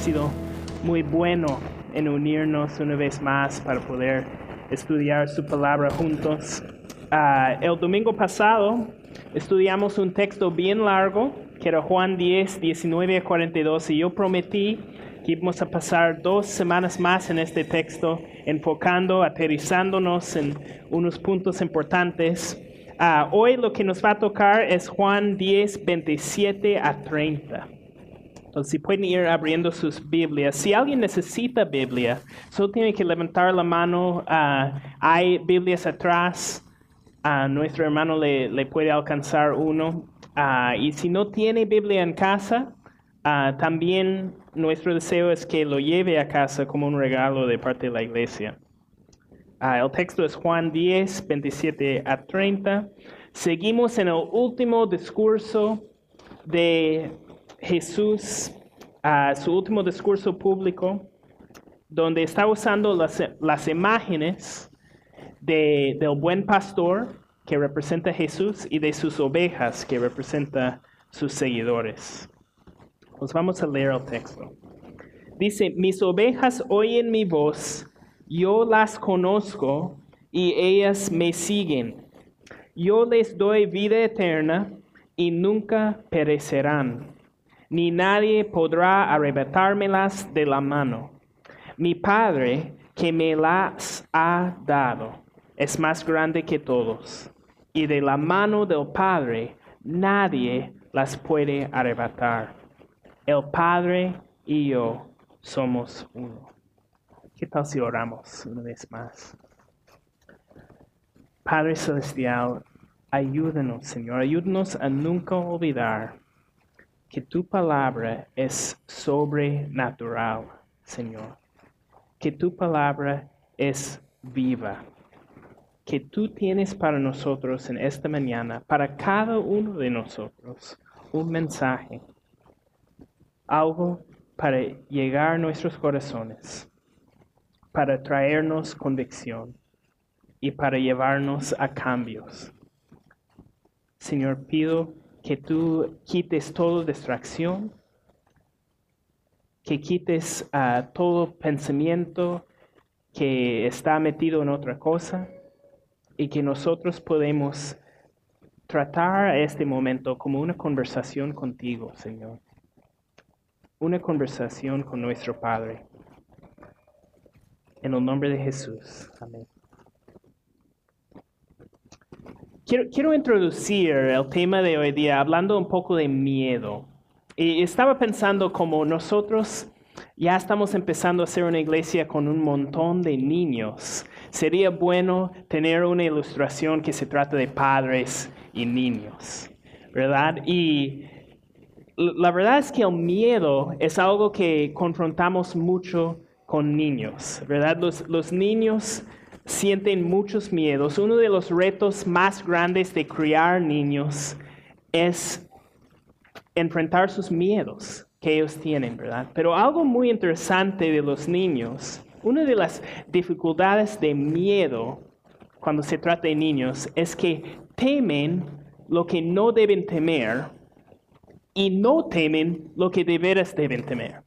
sido 0.00 0.30
muy 0.82 1.02
bueno 1.02 1.60
en 1.92 2.08
unirnos 2.08 2.80
una 2.80 2.96
vez 2.96 3.20
más 3.20 3.60
para 3.60 3.80
poder 3.80 4.24
estudiar 4.70 5.28
su 5.28 5.44
palabra 5.44 5.90
juntos. 5.90 6.62
Ah, 7.10 7.58
el 7.60 7.78
domingo 7.78 8.14
pasado 8.14 8.86
estudiamos 9.34 9.98
un 9.98 10.14
texto 10.14 10.50
bien 10.50 10.86
largo, 10.86 11.34
que 11.60 11.68
era 11.68 11.82
Juan 11.82 12.16
10, 12.16 12.62
19 12.62 13.18
a 13.18 13.24
42, 13.24 13.90
y 13.90 13.98
yo 13.98 14.14
prometí 14.14 14.78
que 15.22 15.32
íbamos 15.32 15.60
a 15.60 15.70
pasar 15.70 16.22
dos 16.22 16.46
semanas 16.46 16.98
más 16.98 17.28
en 17.28 17.38
este 17.38 17.62
texto, 17.64 18.22
enfocando, 18.46 19.22
aterrizándonos 19.22 20.34
en 20.34 20.54
unos 20.88 21.18
puntos 21.18 21.60
importantes. 21.60 22.58
Ah, 22.98 23.28
hoy 23.32 23.58
lo 23.58 23.74
que 23.74 23.84
nos 23.84 24.02
va 24.02 24.12
a 24.12 24.18
tocar 24.18 24.62
es 24.62 24.88
Juan 24.88 25.36
10, 25.36 25.84
27 25.84 26.78
a 26.78 27.02
30. 27.02 27.79
Entonces, 28.50 28.80
pueden 28.80 29.04
ir 29.04 29.20
abriendo 29.26 29.70
sus 29.70 30.10
Biblias. 30.10 30.56
Si 30.56 30.74
alguien 30.74 30.98
necesita 30.98 31.64
Biblia, 31.64 32.20
solo 32.48 32.72
tiene 32.72 32.92
que 32.92 33.04
levantar 33.04 33.54
la 33.54 33.62
mano. 33.62 34.24
ah, 34.26 34.96
hay 34.98 35.38
Biblias 35.38 35.86
atrás. 35.86 36.66
A 37.22 37.46
nuestro 37.46 37.84
hermano 37.84 38.18
le, 38.18 38.48
le 38.48 38.66
puede 38.66 38.90
alcanzar 38.90 39.52
uno. 39.52 40.04
Ah, 40.34 40.74
y 40.76 40.90
si 40.90 41.08
no 41.08 41.28
tiene 41.28 41.64
Biblia 41.64 42.02
en 42.02 42.12
casa, 42.12 42.74
ah, 43.22 43.54
también 43.56 44.34
nuestro 44.52 44.94
deseo 44.94 45.30
es 45.30 45.46
que 45.46 45.64
lo 45.64 45.78
lleve 45.78 46.18
a 46.18 46.26
casa 46.26 46.66
como 46.66 46.88
un 46.88 46.98
regalo 46.98 47.46
de 47.46 47.56
parte 47.56 47.86
de 47.86 47.92
la 47.92 48.02
iglesia. 48.02 48.58
El 49.60 49.88
texto 49.92 50.24
es 50.24 50.34
Juan 50.34 50.72
10, 50.72 51.28
27 51.28 52.02
a 52.04 52.24
30. 52.24 52.88
Seguimos 53.32 53.96
en 53.98 54.08
el 54.08 54.24
último 54.32 54.86
discurso 54.86 55.84
de 56.46 57.12
Jesús, 57.60 58.52
ah, 59.02 59.34
su 59.34 59.56
último 59.56 59.82
discurso 59.82 60.36
público, 60.38 61.06
donde 61.88 62.22
está 62.22 62.46
usando 62.46 62.94
las, 62.94 63.22
las 63.40 63.68
imágenes 63.68 64.70
de- 65.40 65.96
del 65.98 66.16
buen 66.18 66.44
pastor 66.46 67.08
que 67.46 67.58
representa 67.58 68.10
a 68.10 68.14
Jesús 68.14 68.66
y 68.70 68.78
de 68.78 68.92
sus 68.92 69.18
ovejas 69.18 69.84
que 69.84 69.98
representa 69.98 70.80
sus 71.10 71.32
seguidores. 71.32 72.28
Pues 73.18 73.32
vamos 73.32 73.62
a 73.62 73.66
leer 73.66 73.90
el 73.90 74.04
texto. 74.04 74.52
Dice, 75.38 75.70
mis 75.70 76.00
ovejas 76.02 76.62
oyen 76.68 77.10
mi 77.10 77.24
voz, 77.24 77.86
yo 78.28 78.64
las 78.64 78.98
conozco 78.98 79.96
y 80.30 80.52
ellas 80.52 81.10
me 81.10 81.32
siguen. 81.32 82.06
Yo 82.76 83.04
les 83.04 83.36
doy 83.36 83.66
vida 83.66 83.98
eterna 83.98 84.72
y 85.16 85.30
nunca 85.30 86.04
perecerán, 86.10 87.06
ni 87.70 87.92
nadie 87.92 88.44
podrá 88.44 89.14
arrebatármelas 89.14 90.34
de 90.34 90.44
la 90.44 90.60
mano. 90.60 91.12
Mi 91.76 91.94
Padre 91.94 92.76
que 92.94 93.12
me 93.12 93.36
las 93.36 94.06
ha 94.12 94.56
dado 94.66 95.22
es 95.56 95.78
más 95.78 96.04
grande 96.04 96.42
que 96.42 96.58
todos, 96.58 97.30
y 97.72 97.86
de 97.86 98.00
la 98.00 98.16
mano 98.16 98.66
del 98.66 98.88
Padre 98.88 99.56
nadie 99.82 100.74
las 100.92 101.16
puede 101.16 101.68
arrebatar. 101.70 102.54
El 103.24 103.44
Padre 103.52 104.20
y 104.44 104.70
yo 104.70 105.06
somos 105.40 106.08
uno. 106.12 106.50
¿Qué 107.36 107.46
tal 107.46 107.64
si 107.64 107.78
oramos 107.78 108.44
una 108.46 108.62
vez 108.62 108.90
más? 108.90 109.36
Padre 111.44 111.76
Celestial, 111.76 112.64
ayúdanos, 113.10 113.86
Señor, 113.86 114.20
ayúdanos 114.20 114.76
a 114.76 114.88
nunca 114.88 115.36
olvidar 115.36 116.19
que 117.10 117.20
tu 117.20 117.44
palabra 117.44 118.28
es 118.36 118.80
sobrenatural, 118.86 120.44
Señor. 120.84 121.36
Que 122.20 122.30
tu 122.30 122.54
palabra 122.54 123.28
es 123.58 124.00
viva. 124.22 124.84
Que 125.84 125.98
tú 125.98 126.28
tienes 126.28 126.72
para 126.72 127.00
nosotros 127.00 127.68
en 127.68 127.78
esta 127.78 128.08
mañana, 128.08 128.62
para 128.64 128.96
cada 128.96 129.40
uno 129.40 129.76
de 129.76 129.90
nosotros, 129.90 130.78
un 131.10 131.30
mensaje. 131.30 132.00
Algo 133.48 134.04
para 134.36 134.60
llegar 134.88 135.32
a 135.32 135.38
nuestros 135.38 135.76
corazones, 135.76 136.70
para 137.72 138.00
traernos 138.04 138.76
convicción 138.76 139.56
y 140.40 140.52
para 140.52 140.78
llevarnos 140.78 141.56
a 141.58 141.74
cambios. 141.74 142.54
Señor, 143.98 144.46
pido 144.46 144.94
que 145.22 145.36
tú 145.36 145.98
quites 146.04 146.52
toda 146.52 146.84
distracción, 146.84 147.72
que 149.62 149.80
quites 149.80 150.48
ah, 150.52 150.90
todo 150.92 151.36
pensamiento 151.36 152.46
que 153.12 153.66
está 153.66 153.98
metido 153.98 154.42
en 154.42 154.48
otra 154.48 154.78
cosa 154.78 155.28
y 156.16 156.28
que 156.28 156.42
nosotros 156.42 157.00
podemos 157.00 157.76
tratar 158.66 159.36
este 159.36 159.64
momento 159.64 160.16
como 160.16 160.40
una 160.40 160.56
conversación 160.56 161.32
contigo, 161.32 161.92
Señor. 161.96 162.38
Una 163.78 164.00
conversación 164.00 164.82
con 164.82 165.00
nuestro 165.00 165.40
Padre. 165.40 165.86
En 167.82 167.94
el 167.94 168.04
nombre 168.04 168.30
de 168.30 168.38
Jesús. 168.38 169.10
Amén. 169.20 169.46
Quiero, 172.70 172.84
quiero 172.88 173.12
introducir 173.12 173.90
el 173.90 174.28
tema 174.28 174.62
de 174.62 174.78
hoy 174.78 174.92
día 174.92 175.18
hablando 175.18 175.58
un 175.58 175.66
poco 175.66 175.96
de 175.96 176.06
miedo. 176.06 176.84
Y 177.34 177.64
estaba 177.64 177.98
pensando 177.98 178.52
como 178.52 178.84
nosotros 178.84 179.68
ya 180.16 180.36
estamos 180.36 180.72
empezando 180.76 181.24
a 181.24 181.26
ser 181.26 181.42
una 181.42 181.58
iglesia 181.58 182.06
con 182.06 182.28
un 182.28 182.40
montón 182.40 183.02
de 183.02 183.16
niños. 183.16 184.06
Sería 184.30 184.70
bueno 184.70 185.32
tener 185.48 185.82
una 185.84 186.04
ilustración 186.04 186.80
que 186.80 186.92
se 186.92 187.06
trata 187.06 187.36
de 187.36 187.48
padres 187.48 188.32
y 188.52 188.66
niños, 188.66 189.50
¿verdad? 189.92 190.36
Y 190.46 191.06
la 191.96 192.30
verdad 192.30 192.58
es 192.60 192.70
que 192.70 192.82
el 192.82 192.92
miedo 192.92 193.72
es 193.80 193.98
algo 193.98 194.30
que 194.30 194.72
confrontamos 194.74 195.56
mucho 195.56 196.20
con 196.46 196.76
niños, 196.76 197.42
¿verdad? 197.48 197.78
Los, 197.80 198.08
los 198.08 198.30
niños 198.30 199.04
sienten 199.50 200.08
muchos 200.08 200.52
miedos. 200.52 200.96
Uno 200.98 201.16
de 201.16 201.28
los 201.28 201.50
retos 201.50 202.06
más 202.06 202.46
grandes 202.46 202.94
de 202.94 203.06
criar 203.06 203.60
niños 203.60 204.36
es 204.92 205.46
enfrentar 206.54 207.10
sus 207.10 207.30
miedos 207.30 208.06
que 208.20 208.36
ellos 208.36 208.56
tienen, 208.56 208.96
¿verdad? 208.96 209.28
Pero 209.34 209.54
algo 209.54 209.84
muy 209.84 210.10
interesante 210.10 210.90
de 210.90 211.02
los 211.02 211.28
niños, 211.28 212.02
una 212.22 212.44
de 212.44 212.54
las 212.54 212.82
dificultades 213.08 214.00
de 214.00 214.14
miedo 214.14 215.00
cuando 215.58 215.82
se 215.82 215.98
trata 215.98 216.28
de 216.28 216.36
niños 216.36 216.88
es 216.94 217.16
que 217.16 217.42
temen 217.74 218.44
lo 218.88 219.06
que 219.06 219.20
no 219.20 219.52
deben 219.52 219.84
temer 219.84 220.44
y 221.54 221.70
no 221.70 222.04
temen 222.06 222.70
lo 222.76 222.90
que 222.90 223.04
de 223.04 223.18
veras 223.18 223.54
deben 223.54 223.84
temer, 223.84 224.22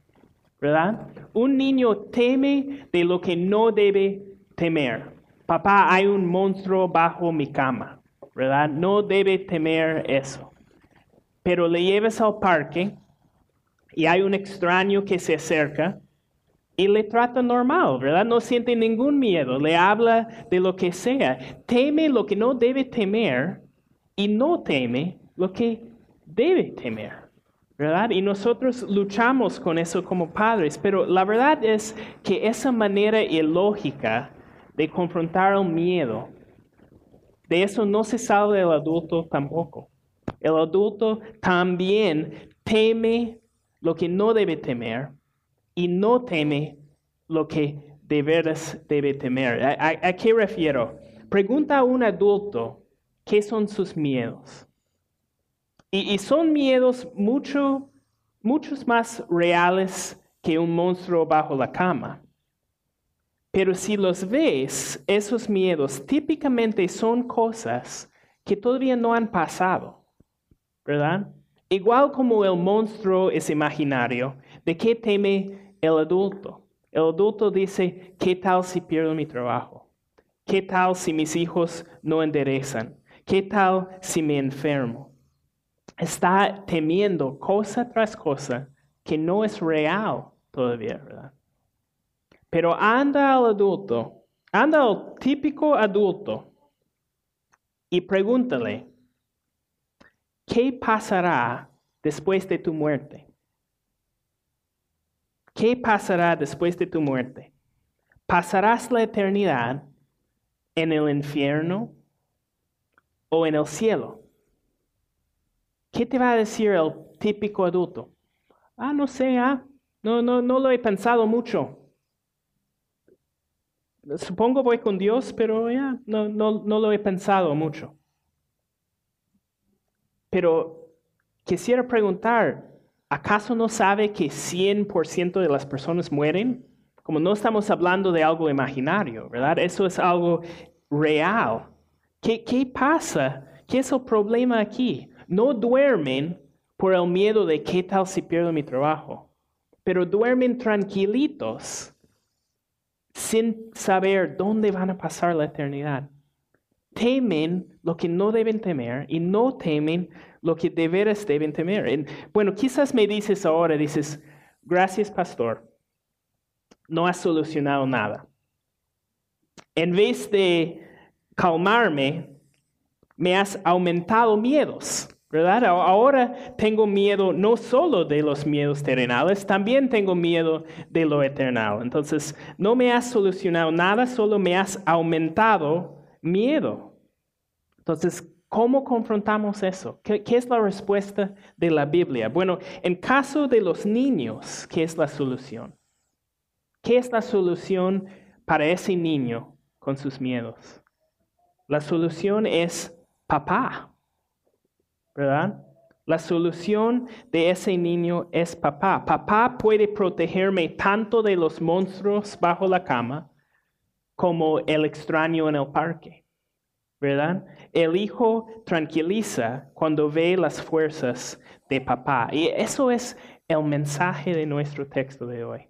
¿verdad? 0.60 1.08
Un 1.32 1.56
niño 1.56 1.96
teme 1.96 2.86
de 2.92 3.04
lo 3.04 3.20
que 3.20 3.36
no 3.36 3.72
debe 3.72 4.22
temer. 4.54 5.13
Papá, 5.46 5.92
hay 5.92 6.06
un 6.06 6.26
monstruo 6.26 6.88
bajo 6.88 7.32
mi 7.32 7.46
cama, 7.46 8.00
¿verdad? 8.34 8.68
No 8.68 9.02
debe 9.02 9.38
temer 9.38 10.04
eso 10.10 10.54
pero 11.44 11.68
le 11.68 11.84
llevas 11.84 12.20
al 12.22 12.38
parque 12.38 12.96
y 13.92 14.06
hay 14.06 14.22
un 14.22 14.34
extraño 14.34 15.04
que 15.04 15.18
se 15.18 15.34
acerca 15.34 16.00
y 16.74 16.88
le 16.88 17.04
trata 17.04 17.42
normal, 17.42 17.98
¿verdad? 18.00 18.24
No 18.24 18.40
siente 18.40 18.74
ningún 18.74 19.18
miedo, 19.18 19.60
le 19.60 19.76
habla 19.76 20.46
de 20.50 20.58
lo 20.58 20.74
que 20.74 20.90
sea, 20.90 21.38
teme 21.66 22.08
lo 22.08 22.24
que 22.24 22.34
no 22.34 22.54
debe 22.54 22.82
temer 22.84 23.60
y 24.16 24.26
no 24.26 24.62
teme 24.62 25.18
lo 25.36 25.52
que 25.52 25.82
debe 26.24 26.72
temer, 26.72 27.12
¿verdad? 27.76 28.10
Y 28.10 28.22
nosotros 28.22 28.82
luchamos 28.88 29.60
con 29.60 29.76
eso 29.76 30.02
como 30.02 30.30
padres, 30.30 30.78
pero 30.78 31.04
la 31.04 31.24
verdad 31.24 31.62
es 31.62 31.94
que 32.22 32.46
esa 32.48 32.72
manera 32.72 33.22
ilógica 33.22 34.30
de 34.74 34.88
confrontar 34.88 35.54
el 35.56 35.64
miedo, 35.64 36.28
de 37.48 37.62
eso 37.62 37.84
no 37.86 38.04
se 38.04 38.18
salva 38.18 38.58
el 38.58 38.70
adulto 38.72 39.26
tampoco. 39.30 39.90
El 40.40 40.56
adulto 40.56 41.20
también 41.40 42.48
teme 42.64 43.38
lo 43.80 43.94
que 43.94 44.08
no 44.08 44.32
debe 44.34 44.56
temer 44.56 45.10
y 45.74 45.88
no 45.88 46.24
teme 46.24 46.78
lo 47.28 47.46
que 47.46 47.94
de 48.02 48.22
veras 48.22 48.80
debe 48.88 49.14
temer. 49.14 49.62
¿A, 49.62 49.72
a- 49.72 50.08
a 50.08 50.12
qué 50.14 50.32
refiero? 50.32 50.96
Pregunta 51.28 51.78
a 51.78 51.84
un 51.84 52.02
adulto 52.02 52.82
qué 53.24 53.42
son 53.42 53.68
sus 53.68 53.96
miedos. 53.96 54.66
Y, 55.90 56.12
y 56.14 56.18
son 56.18 56.52
miedos 56.52 57.08
mucho, 57.14 57.90
muchos 58.42 58.86
más 58.86 59.24
reales 59.30 60.20
que 60.42 60.58
un 60.58 60.74
monstruo 60.74 61.24
bajo 61.26 61.54
la 61.56 61.70
cama. 61.70 62.23
Pero 63.54 63.74
si 63.74 63.96
los 63.96 64.28
ves, 64.28 65.02
esos 65.06 65.48
miedos 65.48 66.04
típicamente 66.04 66.86
son 66.88 67.22
cosas 67.26 68.10
que 68.44 68.56
todavía 68.56 68.96
no 68.96 69.14
han 69.14 69.30
pasado. 69.30 70.04
¿verdad? 70.84 71.32
Igual 71.68 72.12
como 72.12 72.44
el 72.44 72.56
monstruo 72.56 73.30
es 73.30 73.48
imaginario, 73.50 74.36
¿de 74.64 74.76
qué 74.76 74.94
teme 74.94 75.74
el 75.80 75.98
adulto. 75.98 76.66
El 76.92 77.02
adulto 77.02 77.50
dice, 77.50 78.14
¿qué 78.18 78.36
tal 78.36 78.62
si 78.64 78.80
pierdo 78.80 79.14
mi 79.14 79.26
trabajo? 79.26 79.90
¿Qué 80.46 80.62
tal 80.62 80.94
si 80.94 81.12
mis 81.12 81.34
hijos 81.36 81.84
no 82.02 82.22
enderezan? 82.22 82.96
¿Qué 83.24 83.42
tal 83.42 83.88
si 84.00 84.22
me 84.22 84.38
enfermo? 84.38 85.12
Está 85.96 86.64
temiendo 86.66 87.38
cosa 87.38 87.88
tras 87.88 88.16
cosa 88.16 88.68
que 89.02 89.18
no 89.18 89.44
es 89.44 89.60
real 89.60 90.26
todavía, 90.50 90.98
¿verdad? 90.98 91.33
Pero 92.54 92.72
anda 92.72 93.34
al 93.34 93.46
adulto, 93.46 94.28
anda 94.52 94.80
al 94.80 95.16
típico 95.18 95.74
adulto 95.74 96.52
y 97.90 98.00
pregúntale, 98.00 98.86
¿qué 100.46 100.72
pasará 100.72 101.68
después 102.00 102.48
de 102.48 102.58
tu 102.58 102.72
muerte? 102.72 103.26
¿Qué 105.52 105.76
pasará 105.76 106.36
después 106.36 106.78
de 106.78 106.86
tu 106.86 107.00
muerte? 107.00 107.52
¿Pasarás 108.24 108.88
la 108.92 109.02
eternidad 109.02 109.82
en 110.76 110.92
el 110.92 111.10
infierno 111.10 111.92
o 113.30 113.48
en 113.48 113.56
el 113.56 113.66
cielo? 113.66 114.22
¿Qué 115.90 116.06
te 116.06 116.20
va 116.20 116.30
a 116.30 116.36
decir 116.36 116.70
el 116.70 116.92
típico 117.18 117.64
adulto? 117.64 118.12
Ah, 118.76 118.92
no 118.92 119.08
sé, 119.08 119.38
ah, 119.38 119.66
no, 120.04 120.22
no, 120.22 120.40
no 120.40 120.60
lo 120.60 120.70
he 120.70 120.78
pensado 120.78 121.26
mucho. 121.26 121.80
Supongo 124.16 124.62
voy 124.62 124.78
con 124.78 124.98
Dios, 124.98 125.32
pero 125.32 125.70
ya 125.70 125.98
no, 126.06 126.28
no, 126.28 126.62
no 126.64 126.78
lo 126.78 126.92
he 126.92 126.98
pensado 126.98 127.54
mucho. 127.54 127.96
Pero 130.30 130.90
quisiera 131.44 131.86
preguntar, 131.86 132.70
¿acaso 133.08 133.54
no 133.54 133.68
sabe 133.68 134.12
que 134.12 134.26
100% 134.26 135.40
de 135.40 135.48
las 135.48 135.64
personas 135.64 136.10
mueren? 136.10 136.66
Como 137.02 137.20
no 137.20 137.32
estamos 137.32 137.70
hablando 137.70 138.12
de 138.12 138.22
algo 138.22 138.50
imaginario, 138.50 139.28
¿verdad? 139.28 139.58
Eso 139.58 139.86
es 139.86 139.98
algo 139.98 140.42
real. 140.90 141.66
¿Qué, 142.20 142.42
qué 142.42 142.66
pasa? 142.66 143.46
¿Qué 143.66 143.78
es 143.78 143.92
el 143.92 144.02
problema 144.02 144.60
aquí? 144.60 145.10
No 145.26 145.54
duermen 145.54 146.40
por 146.76 146.94
el 146.94 147.06
miedo 147.06 147.46
de 147.46 147.62
qué 147.62 147.82
tal 147.82 148.06
si 148.06 148.20
pierdo 148.20 148.52
mi 148.52 148.62
trabajo, 148.62 149.30
pero 149.82 150.04
duermen 150.04 150.58
tranquilitos 150.58 151.93
sin 153.14 153.70
saber 153.74 154.36
dónde 154.36 154.70
van 154.72 154.90
a 154.90 154.98
pasar 154.98 155.34
la 155.34 155.44
eternidad. 155.44 156.10
Temen 156.94 157.78
lo 157.82 157.96
que 157.96 158.08
no 158.08 158.32
deben 158.32 158.60
temer 158.60 159.06
y 159.08 159.20
no 159.20 159.56
temen 159.56 160.10
lo 160.42 160.54
que 160.54 160.68
de 160.68 160.88
veras 160.88 161.26
deben 161.26 161.52
temer. 161.52 162.06
bueno, 162.32 162.54
quizás 162.54 162.92
me 162.92 163.06
dices 163.06 163.46
ahora, 163.46 163.76
dices, 163.76 164.20
gracias 164.62 165.10
pastor, 165.10 165.66
no 166.88 167.06
has 167.06 167.16
solucionado 167.16 167.86
nada. 167.86 168.26
En 169.74 169.92
vez 169.92 170.30
de 170.30 170.86
calmarme, 171.34 172.30
me 173.16 173.36
has 173.36 173.58
aumentado 173.64 174.36
miedos. 174.36 175.08
¿Verdad? 175.34 175.64
Ahora 175.64 176.54
tengo 176.56 176.86
miedo 176.86 177.32
no 177.32 177.56
solo 177.56 178.04
de 178.04 178.22
los 178.22 178.46
miedos 178.46 178.84
terrenales, 178.84 179.44
también 179.44 179.88
tengo 179.88 180.14
miedo 180.14 180.62
de 180.88 181.04
lo 181.04 181.24
eternal. 181.24 181.82
Entonces, 181.82 182.36
no 182.56 182.76
me 182.76 182.92
has 182.92 183.10
solucionado 183.10 183.72
nada, 183.72 184.06
solo 184.06 184.38
me 184.38 184.56
has 184.56 184.80
aumentado 184.86 185.98
miedo. 186.20 186.96
Entonces, 187.78 188.32
¿cómo 188.48 188.84
confrontamos 188.84 189.64
eso? 189.64 190.00
¿Qué, 190.04 190.22
qué 190.22 190.36
es 190.36 190.48
la 190.48 190.60
respuesta 190.60 191.34
de 191.56 191.70
la 191.72 191.84
Biblia? 191.84 192.28
Bueno, 192.28 192.60
en 192.84 192.94
caso 192.94 193.48
de 193.48 193.60
los 193.60 193.84
niños, 193.84 194.68
¿qué 194.68 194.84
es 194.84 194.96
la 194.96 195.08
solución? 195.08 195.74
¿Qué 196.80 196.96
es 196.96 197.10
la 197.10 197.22
solución 197.22 198.06
para 198.44 198.66
ese 198.66 198.94
niño 198.94 199.56
con 199.80 199.96
sus 199.96 200.20
miedos? 200.20 200.80
La 201.66 201.80
solución 201.80 202.46
es 202.46 202.96
papá. 203.26 203.93
¿Verdad? 205.14 205.64
La 206.06 206.18
solución 206.18 207.08
de 207.30 207.48
ese 207.48 207.78
niño 207.78 208.28
es 208.30 208.54
papá. 208.54 209.04
Papá 209.06 209.56
puede 209.56 209.88
protegerme 209.88 210.68
tanto 210.68 211.22
de 211.22 211.34
los 211.34 211.62
monstruos 211.62 212.38
bajo 212.38 212.66
la 212.66 212.84
cama 212.84 213.30
como 214.14 214.58
el 214.66 214.84
extraño 214.84 215.48
en 215.48 215.56
el 215.56 215.68
parque, 215.68 216.26
¿verdad? 217.00 217.46
El 217.72 217.96
hijo 217.96 218.46
tranquiliza 218.66 219.70
cuando 219.72 220.10
ve 220.10 220.36
las 220.36 220.62
fuerzas 220.62 221.40
de 221.70 221.80
papá. 221.80 222.28
Y 222.32 222.48
eso 222.48 222.90
es 222.90 223.16
el 223.48 223.64
mensaje 223.64 224.34
de 224.34 224.44
nuestro 224.44 224.86
texto 224.86 225.26
de 225.26 225.42
hoy. 225.42 225.68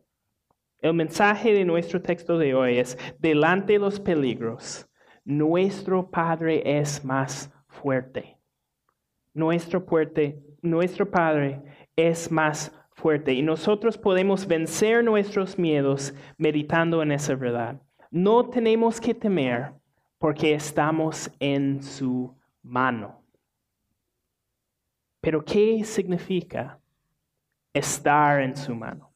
El 0.80 0.94
mensaje 0.94 1.52
de 1.54 1.64
nuestro 1.64 2.02
texto 2.02 2.38
de 2.38 2.54
hoy 2.54 2.78
es, 2.78 2.98
delante 3.20 3.74
de 3.74 3.78
los 3.78 4.00
peligros, 4.00 4.86
nuestro 5.24 6.10
Padre 6.10 6.60
es 6.78 7.04
más 7.04 7.50
fuerte 7.68 8.33
nuestro, 9.34 9.80
fuerte, 9.82 10.40
nuestro 10.62 11.10
Padre 11.10 11.60
es 11.96 12.30
más 12.30 12.72
fuerte 12.92 13.34
y 13.34 13.42
nosotros 13.42 13.98
podemos 13.98 14.46
vencer 14.46 15.04
nuestros 15.04 15.58
miedos 15.58 16.14
meditando 16.38 17.02
en 17.02 17.12
esa 17.12 17.34
verdad. 17.34 17.80
No 18.10 18.48
tenemos 18.48 19.00
que 19.00 19.12
temer 19.12 19.72
porque 20.18 20.54
estamos 20.54 21.30
en 21.40 21.82
su 21.82 22.32
mano. 22.62 23.20
Pero 25.20 25.44
¿qué 25.44 25.82
significa 25.84 26.78
estar 27.72 28.40
en 28.40 28.56
su 28.56 28.74
mano? 28.74 29.10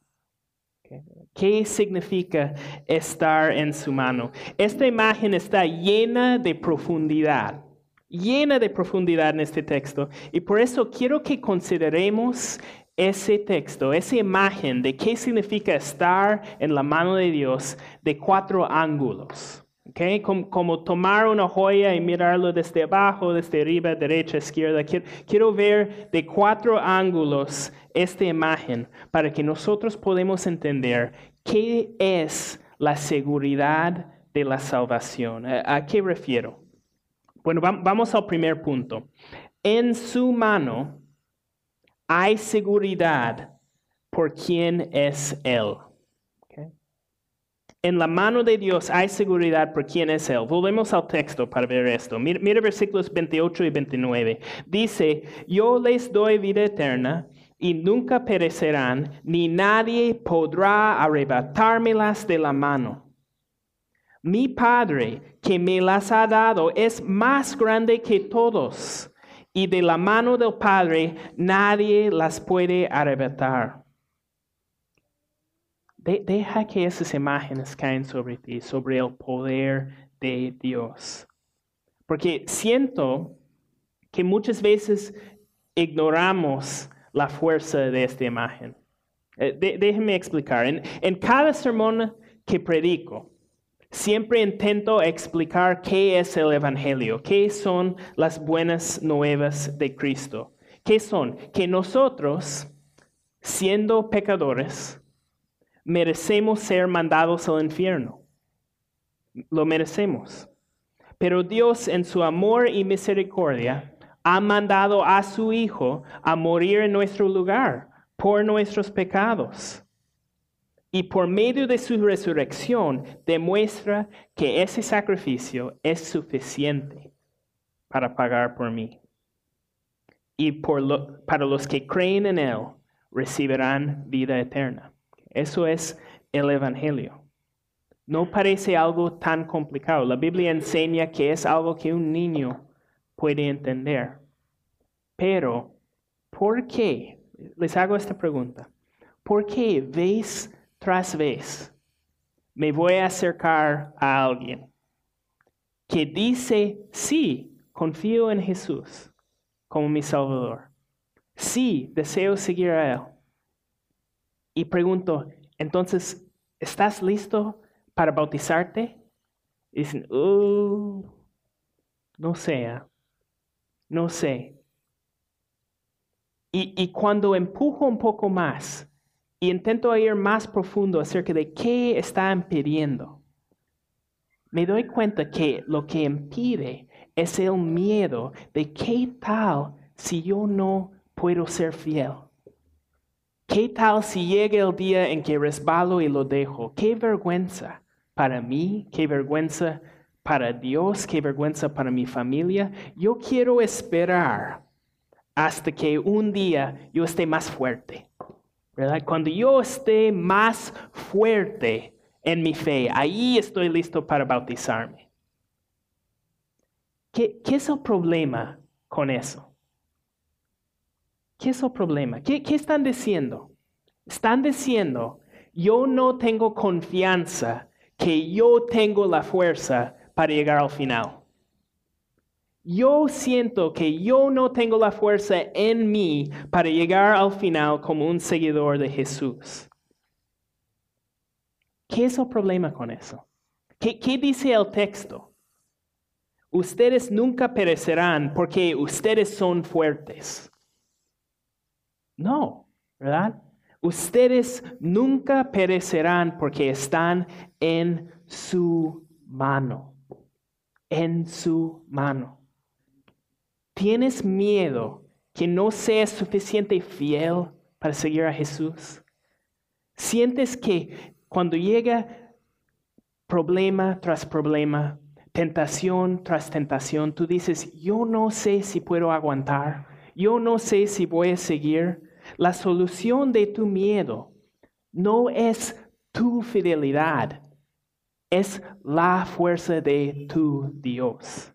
¿Qué 1.35 1.65
significa 1.65 2.55
estar 2.87 3.53
en 3.53 3.73
su 3.73 3.93
mano? 3.93 4.32
Esta 4.56 4.87
imagen 4.87 5.35
está 5.35 5.65
llena 5.65 6.38
de 6.38 6.55
profundidad 6.55 7.62
llena 8.08 8.58
de 8.58 8.70
profundidad 8.70 9.31
en 9.31 9.40
este 9.40 9.62
texto. 9.62 10.08
Y 10.32 10.40
por 10.40 10.60
eso 10.60 10.90
quiero 10.90 11.22
que 11.22 11.40
consideremos 11.40 12.58
ese 12.96 13.38
texto, 13.38 13.93
esa 13.93 14.16
imagen 14.16 14.82
de 14.82 14.96
qué 14.96 15.16
significa 15.16 15.75
estar 15.75 16.43
en 16.58 16.75
la 16.75 16.82
mano 16.82 17.14
de 17.14 17.31
Dios 17.31 17.78
de 18.02 18.19
cuatro 18.19 18.70
ángulos. 18.70 19.64
Okay? 19.90 20.20
Como, 20.20 20.82
tomar 20.84 21.28
una 21.28 21.49
joya 21.49 21.94
y 21.94 22.00
mirarlo 22.00 22.53
desde 22.53 22.82
abajo, 22.82 23.32
desde 23.32 23.62
arriba, 23.62 23.94
derecha, 23.94 24.38
izquierda. 24.38 24.84
Quiero, 24.84 25.53
ver 25.55 26.10
de 26.12 26.27
cuatro 26.27 26.79
ángulos 26.79 27.72
esta 27.94 28.24
imagen 28.24 28.88
para 29.10 29.32
que 29.32 29.43
nosotros 29.43 29.96
podamos 29.96 30.46
entender 30.46 31.12
qué 31.44 31.94
es 31.98 32.62
la 32.79 32.96
seguridad 32.96 34.12
de 34.34 34.44
la 34.44 34.58
salvación. 34.58 35.46
¿A 35.46 35.86
qué 35.86 36.03
refiero? 36.03 36.68
Bueno, 37.43 37.61
vamos 37.61 38.15
al 38.15 38.27
primer 38.27 38.63
punto. 38.63 39.09
En 39.63 39.95
su 39.95 40.33
mano 40.33 41.01
hay 42.07 42.39
seguridad 42.39 43.59
por 44.11 44.35
quién 44.35 44.89
es 44.93 45.41
Él. 45.45 45.77
En 47.81 47.97
la 47.97 48.09
mano 48.09 48.43
de 48.43 48.59
Dios 48.59 48.91
hay 48.91 49.09
seguridad 49.09 49.73
por 49.73 49.87
quién 49.87 50.11
es 50.11 50.29
Él. 50.29 50.45
Volvemos 50.49 50.93
al 50.93 51.07
texto 51.07 51.49
para 51.49 51.67
ver 51.67 51.87
esto. 51.87 52.19
Mira, 52.19 52.41
mira, 52.43 52.61
versículos 52.61 53.13
28 53.13 53.65
y 53.65 53.71
29. 53.71 54.41
Dice, 54.67 55.23
yo 55.47 55.79
les 55.79 56.13
doy 56.13 56.39
vida 56.39 56.65
eterna 56.65 57.29
y 57.57 57.75
nunca 57.75 58.25
perecerán, 58.25 59.21
ni 59.23 59.47
nadie 59.47 60.15
podrá 60.15 61.01
arrebatármelas 61.03 62.27
de 62.27 62.39
la 62.39 62.53
mano. 62.53 63.15
Mi 64.23 64.49
Padre 64.49 65.28
que 65.41 65.59
me 65.59 65.81
las 65.81 66.11
ha 66.13 66.27
dado 66.27 66.71
es 66.75 67.03
más 67.03 67.57
grande 67.57 68.01
que 68.01 68.21
todos, 68.21 69.11
y 69.53 69.67
de 69.67 69.83
la 69.83 69.97
mano 69.97 70.37
del 70.37 70.55
Padre 70.55 71.17
nadie 71.37 72.11
las 72.11 72.41
puede 72.41 72.89
arrebatar. 72.91 73.85
deja 75.97 76.67
que 76.67 76.85
esas 76.85 77.13
imágenes 77.13 77.77
caen 77.77 78.05
sobre 78.05 78.37
ti, 78.37 78.61
sobre 78.61 78.99
el 78.99 79.15
poder 79.15 80.11
de 80.21 80.55
Dios. 80.59 81.27
Porque 82.07 82.45
siento 82.47 83.37
que 84.11 84.25
muchas 84.25 84.63
veces 84.63 85.15
ignoramos 85.75 86.89
la 87.13 87.29
fuerza 87.29 87.79
de 87.79 88.05
esta 88.05 88.25
imagen. 88.25 88.75
Eh, 89.37 89.77
déjenme 89.79 90.15
explicar. 90.15 90.67
en 90.67 91.15
cada 91.17 91.53
sermón 91.53 92.15
que 92.47 92.59
predico, 92.59 93.31
Siempre 93.91 94.43
intento 94.43 95.01
explicar 95.01 95.81
qué 95.81 96.19
es 96.19 96.37
el 96.37 96.53
Evangelio, 96.53 97.23
qué 97.23 97.49
son 97.49 97.97
las 98.17 98.39
buenas 98.39 99.03
nuevas 99.03 99.79
de 99.79 99.97
Cristo. 99.97 100.53
¿Qué 100.85 101.01
son? 101.01 101.37
Que 101.53 101.67
nosotros, 101.67 102.69
siendo 103.41 104.11
pecadores, 104.11 105.01
merecemos 105.85 106.61
ser 106.61 106.87
mandados 106.87 107.49
al 107.49 107.63
infierno. 107.63 108.23
Lo 109.51 109.65
merecemos. 109.65 110.49
Pero 111.17 111.43
Dios 111.43 111.89
en 111.89 112.05
su 112.05 112.23
amor 112.23 112.69
y 112.69 112.85
misericordia 112.85 113.97
ha 114.23 114.41
mandado 114.41 115.03
a 115.03 115.23
su 115.23 115.53
Hijo 115.53 116.03
a 116.23 116.37
morir 116.37 116.81
en 116.81 116.93
nuestro 116.93 117.27
lugar 117.27 117.89
por 118.17 118.45
nuestros 118.45 118.91
pecados. 118.91 119.83
Y 120.91 121.05
por 121.05 121.27
medio 121.27 121.67
de 121.67 121.79
su 121.79 121.99
resurrección 121.99 123.05
demuestra 123.27 124.09
que 124.35 124.63
ese 124.63 124.83
sacrificio 124.83 125.79
es 125.83 126.01
suficiente 126.01 127.13
para 127.89 128.15
pagar 128.15 128.55
por 128.55 128.71
mí. 128.71 129.01
Y 130.37 130.53
por 130.53 131.25
para 131.25 131.45
los 131.45 131.67
que 131.67 131.87
creen 131.87 132.27
en 132.27 132.39
Él 132.39 132.61
recibirán 133.11 134.05
vida 134.07 134.39
eterna. 134.39 134.93
Eso 135.31 135.67
es 135.67 135.99
el 136.33 136.51
Evangelio. 136.51 137.23
No 138.07 138.31
parece 138.31 138.77
algo 138.77 139.13
tan 139.13 139.45
complicado. 139.45 140.05
La 140.05 140.17
Biblia 140.17 140.51
enseña 140.51 141.11
que 141.11 141.33
es 141.33 141.45
algo 141.45 141.77
que 141.77 141.93
un 141.93 142.13
niño 142.13 142.67
puede 143.17 143.49
entender. 143.49 144.19
Pero, 145.17 145.75
¿por 146.31 146.67
qué? 146.67 147.21
Les 147.57 147.77
hago 147.77 147.97
esta 147.97 148.17
pregunta. 148.17 148.71
¿Por 149.23 149.45
qué 149.45 149.83
vez 149.83 150.51
tras 150.79 151.17
vez 151.17 151.75
me 152.55 152.73
voy 152.73 152.94
a 152.94 153.06
acercar 153.06 153.94
a 153.99 154.25
alguien 154.25 154.73
que 155.89 156.05
dice, 156.05 156.79
sí, 156.93 157.56
confío 157.73 158.31
en 158.31 158.43
Jesús 158.43 159.11
como 159.69 159.89
mi 159.89 160.03
Salvador? 160.03 160.70
Sí, 161.37 161.91
deseo 161.94 162.37
seguir 162.37 162.70
a 162.70 162.93
Él. 162.94 163.01
Y 164.55 164.65
pregunto, 164.65 165.27
entonces, 165.56 166.27
¿estás 166.58 167.03
listo 167.03 167.63
para 167.94 168.13
bautizarte? 168.13 169.01
Y 169.73 169.81
dicen, 169.81 170.06
"Uh, 170.11 171.05
no 172.19 172.35
sé, 172.35 172.67
ah, 172.67 172.89
no 173.89 174.08
sé. 174.08 174.55
Y 176.51 176.91
cuando 176.93 177.37
empujo 177.37 177.85
un 177.87 177.99
poco 177.99 178.29
más 178.29 178.88
y 179.41 179.51
intento 179.51 179.97
ir 179.97 180.15
más 180.15 180.47
profundo 180.47 181.01
acerca 181.01 181.33
de 181.33 181.53
qué 181.53 181.99
están 181.99 182.49
pidiendo, 182.49 183.23
me 184.51 184.65
doy 184.65 184.85
cuenta 184.85 185.31
que 185.31 185.63
lo 185.67 185.87
que 185.87 186.03
impide 186.05 186.89
es 187.15 187.39
el 187.39 187.57
miedo 187.59 188.33
de 188.55 188.73
qué 188.73 189.09
tal 189.21 189.75
si 189.95 190.23
yo 190.23 190.47
no 190.47 190.93
puedo 191.15 191.47
ser 191.47 191.73
fiel. 191.73 192.13
¿Qué 193.47 193.69
tal 193.69 194.03
si 194.03 194.27
llega 194.27 194.59
el 194.59 194.77
día 194.77 195.09
en 195.09 195.23
que 195.23 195.39
resbalo 195.39 196.01
y 196.01 196.09
lo 196.09 196.25
dejo? 196.25 196.75
Qué 196.75 196.95
vergüenza 196.95 197.83
para 198.15 198.41
mí, 198.41 198.89
qué 198.93 199.07
vergüenza 199.07 199.81
para 200.23 200.53
Dios, 200.53 201.07
qué 201.07 201.21
vergüenza 201.21 201.73
para 201.73 201.91
mi 201.91 202.05
familia. 202.05 202.71
Yo 202.95 203.17
quiero 203.17 203.61
esperar 203.61 204.63
hasta 205.35 205.73
que 205.73 205.99
un 205.99 206.33
día 206.33 206.91
yo 206.93 207.05
esté 207.05 207.27
más 207.27 207.51
fuerte. 207.51 208.07
¿Verdad? 208.79 209.03
Cuando 209.05 209.29
yo 209.29 209.61
esté 209.61 210.13
más 210.13 210.73
fuerte 210.93 211.93
en 212.23 212.44
mi 212.44 212.55
fe, 212.55 212.89
ahí 212.94 213.37
estoy 213.37 213.69
listo 213.69 214.06
para 214.06 214.25
bautizarme. 214.25 215.11
¿Qué, 217.11 217.41
qué 217.44 217.56
es 217.56 217.69
el 217.69 217.81
problema 217.81 218.61
con 218.87 219.11
eso? 219.11 219.53
¿Qué 221.39 221.51
es 221.51 221.61
el 221.61 221.73
problema? 221.73 222.20
¿Qué, 222.23 222.41
qué 222.41 222.55
están 222.55 222.85
diciendo? 222.85 223.51
Están 224.06 224.43
diciendo, 224.43 225.23
yo 225.53 225.89
no 225.89 226.17
tengo 226.17 226.55
confianza 226.55 227.69
que 227.97 228.31
yo 228.31 228.65
tengo 228.70 229.06
la 229.06 229.25
fuerza 229.25 229.97
para 230.15 230.32
llegar 230.32 230.63
al 230.63 230.70
final. 230.70 231.18
Yo 232.70 233.08
siento 233.08 233.72
que 233.72 233.98
yo 233.98 234.29
no 234.29 234.53
tengo 234.53 234.77
la 234.77 234.93
fuerza 234.93 235.37
en 235.55 235.91
mí 235.91 236.29
para 236.51 236.69
llegar 236.69 237.17
al 237.17 237.32
final 237.32 237.81
como 237.81 238.06
un 238.06 238.20
seguidor 238.20 238.77
de 238.77 238.91
Jesús. 238.91 239.70
¿Qué 241.89 242.05
es 242.05 242.19
el 242.19 242.29
problema 242.29 242.70
con 242.70 242.91
eso? 242.91 243.27
¿Qué, 243.79 244.19
dice 244.19 244.53
el 244.53 244.70
texto? 244.70 245.32
Ustedes 246.51 247.10
nunca 247.10 247.55
perecerán 247.55 248.34
porque 248.34 248.75
ustedes 248.75 249.34
son 249.34 249.65
fuertes. 249.65 250.53
No, 252.19 252.69
¿verdad? 252.98 253.43
Ustedes 253.81 254.63
nunca 254.79 255.51
perecerán 255.51 256.37
porque 256.37 256.69
están 256.69 257.27
en 257.60 258.13
su 258.27 259.08
mano. 259.27 259.94
En 260.91 261.25
su 261.25 261.87
mano. 261.89 262.38
¿Tienes 263.79 264.25
miedo 264.25 265.05
que 265.32 265.47
no 265.47 265.70
seas 265.70 266.11
suficiente 266.11 266.81
fiel 266.81 267.44
para 267.79 267.94
seguir 267.94 268.25
a 268.25 268.32
Jesús? 268.32 269.05
¿Sientes 269.94 270.56
que 270.56 271.15
cuando 271.29 271.56
llega 271.56 272.35
problema 273.29 274.01
tras 274.01 274.27
problema, 274.27 274.99
tentación 275.31 276.25
tras 276.25 276.51
tentación, 276.51 277.15
tú 277.15 277.29
dices, 277.29 277.73
yo 277.73 278.05
no 278.05 278.32
sé 278.32 278.65
si 278.65 278.81
puedo 278.81 279.13
aguantar, 279.13 279.87
yo 280.17 280.41
no 280.41 280.58
sé 280.58 280.89
si 280.89 281.06
voy 281.06 281.31
a 281.31 281.37
seguir? 281.37 282.03
La 282.37 282.55
solución 282.55 283.31
de 283.31 283.47
tu 283.47 283.65
miedo 283.65 284.32
no 284.91 285.31
es 285.31 285.81
tu 286.11 286.43
fidelidad, 286.43 287.44
es 288.29 288.61
la 288.82 289.25
fuerza 289.25 289.81
de 289.81 290.27
tu 290.29 290.69
Dios. 290.75 291.53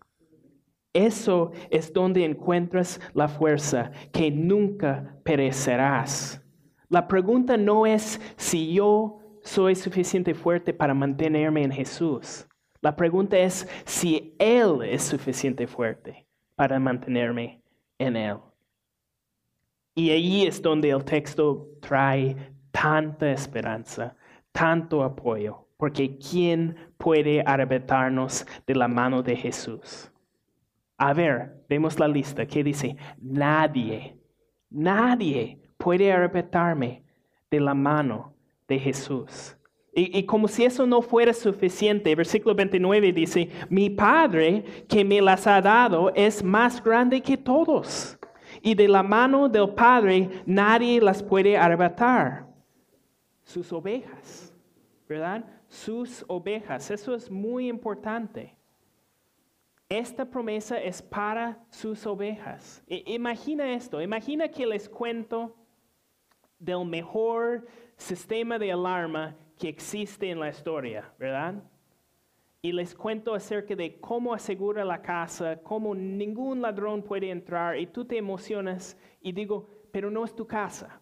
Eso 0.94 1.50
es 1.70 1.92
donde 1.92 2.24
encuentras 2.24 3.00
la 3.14 3.26
fuerza, 3.26 3.90
que 4.12 4.30
nunca 4.30 5.16
perecerás. 5.24 6.40
La 6.88 7.08
pregunta 7.08 7.56
no 7.56 7.84
es 7.84 8.20
si 8.36 8.72
yo 8.72 9.18
soy 9.42 9.74
suficiente 9.74 10.34
fuerte 10.34 10.72
para 10.72 10.94
mantenerme 10.94 11.64
en 11.64 11.72
Jesús. 11.72 12.46
La 12.80 12.94
pregunta 12.94 13.36
es 13.36 13.68
si 13.84 14.36
Él 14.38 14.82
es 14.84 15.02
suficiente 15.02 15.66
fuerte 15.66 16.26
para 16.54 16.78
mantenerme 16.78 17.60
en 17.98 18.14
Él. 18.16 18.36
Y 19.96 20.10
ahí 20.10 20.46
es 20.46 20.62
donde 20.62 20.90
el 20.90 21.04
texto 21.04 21.68
trae 21.80 22.36
tanta 22.70 23.32
esperanza, 23.32 24.16
tanto 24.52 25.02
apoyo, 25.02 25.66
porque 25.76 26.18
¿quién 26.18 26.76
puede 26.98 27.42
arrebatarnos 27.44 28.46
de 28.64 28.74
la 28.76 28.86
mano 28.86 29.22
de 29.22 29.34
Jesús? 29.34 30.12
A 30.96 31.12
ver, 31.12 31.64
vemos 31.68 31.98
la 31.98 32.06
lista 32.06 32.46
que 32.46 32.62
dice, 32.62 32.96
nadie, 33.20 34.16
nadie 34.70 35.60
puede 35.76 36.12
arrebatarme 36.12 37.04
de 37.50 37.60
la 37.60 37.74
mano 37.74 38.34
de 38.68 38.78
Jesús. 38.78 39.56
Y, 39.96 40.18
y, 40.18 40.24
como 40.24 40.48
si 40.48 40.64
eso 40.64 40.86
no 40.86 41.02
fuera 41.02 41.32
suficiente, 41.32 42.14
versículo 42.16 42.54
29 42.54 43.12
dice, 43.12 43.48
mi 43.68 43.90
Padre 43.90 44.64
que 44.88 45.04
me 45.04 45.20
las 45.20 45.46
ha 45.46 45.60
dado 45.60 46.12
es 46.14 46.42
más 46.42 46.82
grande 46.82 47.20
que 47.20 47.36
todos. 47.36 48.18
Y 48.60 48.74
de 48.74 48.88
la 48.88 49.02
mano 49.02 49.48
del 49.48 49.70
Padre 49.70 50.42
nadie 50.46 51.00
las 51.00 51.22
puede 51.22 51.56
arrebatar. 51.56 52.46
Sus 53.44 53.72
ovejas, 53.72 54.52
¿verdad? 55.08 55.44
Sus 55.68 56.24
ovejas. 56.28 56.90
Eso 56.90 57.14
es 57.14 57.30
muy 57.30 57.68
importante. 57.68 58.53
Esta 59.94 60.24
promesa 60.24 60.76
es 60.80 61.00
para 61.00 61.56
sus 61.70 62.04
ovejas. 62.04 62.82
Imagina 62.88 63.72
esto, 63.74 64.02
imagina 64.02 64.48
que 64.48 64.66
les 64.66 64.88
cuento 64.88 65.54
del 66.58 66.84
mejor 66.84 67.64
sistema 67.96 68.58
de 68.58 68.72
alarma 68.72 69.36
que 69.56 69.68
existe 69.68 70.28
en 70.28 70.40
la 70.40 70.48
historia, 70.48 71.12
¿verdad? 71.16 71.62
Y 72.60 72.72
les 72.72 72.92
cuento 72.92 73.34
acerca 73.34 73.76
de 73.76 74.00
cómo 74.00 74.34
asegura 74.34 74.84
la 74.84 75.00
casa, 75.00 75.60
cómo 75.62 75.94
ningún 75.94 76.60
ladrón 76.60 77.00
puede 77.00 77.30
entrar 77.30 77.78
y 77.78 77.86
tú 77.86 78.04
te 78.04 78.18
emocionas 78.18 78.96
y 79.20 79.30
digo, 79.30 79.68
pero 79.92 80.10
no 80.10 80.24
es 80.24 80.34
tu 80.34 80.44
casa, 80.44 81.00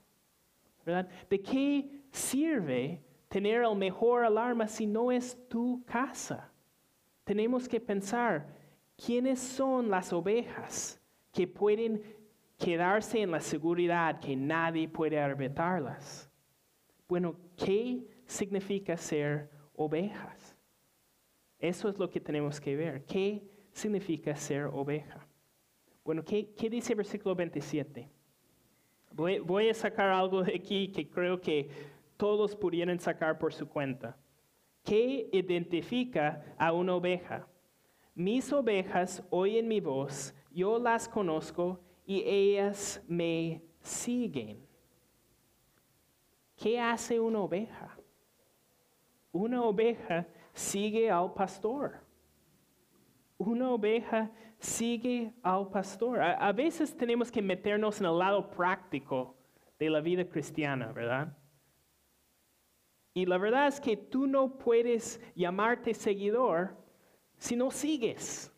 ¿verdad? 0.84 1.08
¿De 1.30 1.40
qué 1.40 2.02
sirve 2.10 3.02
tener 3.30 3.62
el 3.62 3.74
mejor 3.74 4.26
alarma 4.26 4.68
si 4.68 4.86
no 4.86 5.10
es 5.10 5.48
tu 5.48 5.82
casa? 5.86 6.52
Tenemos 7.24 7.66
que 7.66 7.80
pensar, 7.80 8.60
¿quiénes 8.96 9.40
son 9.40 9.90
las 9.90 10.12
ovejas 10.12 11.00
que 11.32 11.46
pueden 11.46 12.02
quedarse 12.58 13.20
en 13.20 13.30
la 13.30 13.40
seguridad 13.40 14.20
que 14.20 14.36
nadie 14.36 14.88
puede 14.88 15.18
arbitrarlas? 15.18 16.30
Bueno, 17.08 17.36
¿qué 17.56 18.06
significa 18.26 18.96
ser 18.96 19.50
ovejas? 19.74 20.56
Eso 21.58 21.88
es 21.88 21.98
lo 21.98 22.10
que 22.10 22.20
tenemos 22.20 22.60
que 22.60 22.74
ver. 22.74 23.04
¿Qué 23.04 23.42
significa 23.72 24.34
ser 24.34 24.64
oveja? 24.64 25.26
Bueno, 26.04 26.24
¿qué, 26.24 26.52
qué 26.54 26.68
dice 26.68 26.92
el 26.92 26.96
versículo 26.96 27.34
27? 27.34 28.08
Voy, 29.12 29.38
voy, 29.38 29.68
a 29.68 29.74
sacar 29.74 30.08
algo 30.08 30.42
de 30.42 30.56
aquí 30.56 30.88
que 30.88 31.08
creo 31.08 31.40
que 31.40 31.68
todos 32.16 32.56
pudieran 32.56 32.98
sacar 32.98 33.38
por 33.38 33.52
su 33.52 33.68
cuenta. 33.68 34.16
¿Qué 34.82 35.28
identifica 35.32 36.56
a 36.58 36.72
una 36.72 36.94
oveja? 36.94 37.46
Mis 38.14 38.52
ovejas 38.52 39.22
oyen 39.30 39.66
mi 39.68 39.80
voz, 39.80 40.34
yo 40.50 40.78
las 40.78 41.08
conozco 41.08 41.80
y 42.04 42.22
ellas 42.22 43.02
me 43.08 43.62
siguen. 43.80 44.66
¿Qué 46.56 46.78
hace 46.78 47.18
una 47.18 47.40
oveja? 47.40 47.96
una 49.32 49.62
oveja 49.62 50.26
sigue 50.52 51.10
al 51.10 51.32
pastor. 51.32 51.94
Una 53.38 53.70
oveja 53.70 54.30
sigue 54.58 55.32
al 55.42 55.68
pastor. 55.68 56.20
A, 56.20 56.52
veces 56.52 56.96
tenemos 56.96 57.32
que 57.32 57.42
meternos 57.42 57.98
en 58.00 58.06
el 58.06 58.18
lado 58.18 58.50
práctico 58.50 59.34
de 59.78 59.90
la 59.90 60.00
vida 60.00 60.24
cristiana, 60.28 60.92
¿verdad? 60.92 61.36
Y 63.14 63.26
la 63.26 63.38
verdad 63.38 63.66
es 63.66 63.80
que 63.80 63.96
tú 63.96 64.26
no 64.26 64.58
puedes 64.58 65.20
llamarte 65.34 65.92
seguidor 65.92 66.76
si 67.42 67.56
no 67.56 67.72
sigues, 67.72 68.52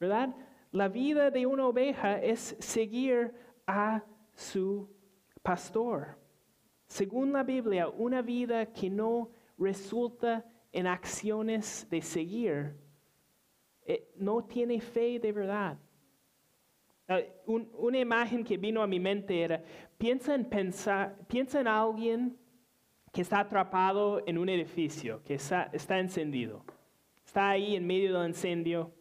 ¿verdad? 0.00 0.34
La 0.72 0.88
vida 0.88 1.30
de 1.30 1.44
una 1.44 1.66
oveja 1.66 2.18
es 2.18 2.56
seguir 2.58 3.34
a 3.66 4.02
su 4.34 4.88
pastor. 5.42 6.18
Según 6.86 7.34
la 7.34 7.42
Biblia, 7.42 7.88
una 7.88 8.22
vida 8.22 8.72
que 8.72 8.88
no 8.88 9.30
resulta 9.58 10.46
en 10.72 10.86
acciones 10.86 11.86
de 11.90 12.00
seguir 12.00 12.74
eh, 13.84 14.10
no 14.16 14.42
tiene 14.42 14.80
fe 14.80 15.18
de 15.20 15.32
verdad. 15.32 15.78
Un, 17.44 17.70
una 17.74 17.98
imagen 17.98 18.42
que 18.44 18.56
vino 18.56 18.82
a 18.82 18.86
mi 18.86 18.98
mente 18.98 19.42
era, 19.42 19.62
piensa 19.98 20.34
en, 20.34 20.46
pensar, 20.46 21.18
piensa 21.28 21.60
en 21.60 21.68
alguien 21.68 22.38
que 23.12 23.20
está 23.20 23.40
atrapado 23.40 24.22
en 24.26 24.38
un 24.38 24.48
edificio, 24.48 25.22
que 25.22 25.34
está 25.34 25.98
encendido. 25.98 26.64
Está 27.34 27.50
ahí 27.50 27.74
en 27.74 27.84
medio 27.84 28.16
del 28.16 28.28
incendio 28.28 28.92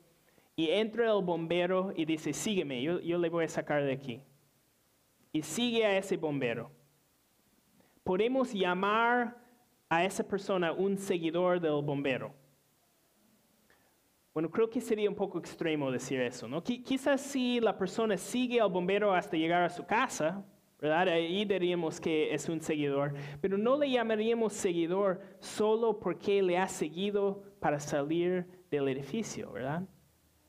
y 0.55 0.67
entra 0.67 1.05
el 1.05 1.23
bombero 1.23 1.93
y 1.95 2.03
dice, 2.03 2.33
sígueme, 2.33 2.81
yo, 2.81 2.99
yo 2.99 3.19
le 3.19 3.29
voy 3.29 3.45
a 3.45 3.47
sacar 3.47 3.83
de 3.83 3.93
aquí. 3.93 4.23
Y 5.31 5.43
sigue 5.43 5.85
a 5.85 5.99
ese 5.99 6.17
bombero. 6.17 6.71
Podemos 8.03 8.51
llamar 8.51 9.37
a 9.87 10.03
esa 10.03 10.27
persona 10.27 10.71
un 10.71 10.97
seguidor 10.97 11.59
del 11.59 11.79
bombero. 11.83 12.33
Bueno, 14.33 14.49
creo 14.49 14.67
que 14.67 14.81
sería 14.81 15.11
un 15.11 15.15
poco 15.15 15.37
extremo 15.37 15.91
decir 15.91 16.19
eso, 16.19 16.47
¿no? 16.47 16.63
Quizás 16.63 17.21
si 17.21 17.59
la 17.59 17.77
persona 17.77 18.17
sigue 18.17 18.59
al 18.59 18.71
bombero 18.71 19.13
hasta 19.13 19.37
llegar 19.37 19.61
a 19.61 19.69
su 19.69 19.85
casa, 19.85 20.43
¿verdad? 20.81 21.07
Ahí 21.09 21.45
diríamos 21.45 22.01
que 22.01 22.33
es 22.33 22.49
un 22.49 22.59
seguidor, 22.59 23.13
pero 23.39 23.59
no 23.59 23.77
le 23.77 23.91
llamaríamos 23.91 24.53
seguidor 24.53 25.21
solo 25.39 25.99
porque 25.99 26.41
le 26.41 26.57
ha 26.57 26.67
seguido 26.67 27.52
para 27.63 27.79
salir 27.79 28.45
del 28.69 28.89
edificio, 28.89 29.53
¿verdad? 29.53 29.83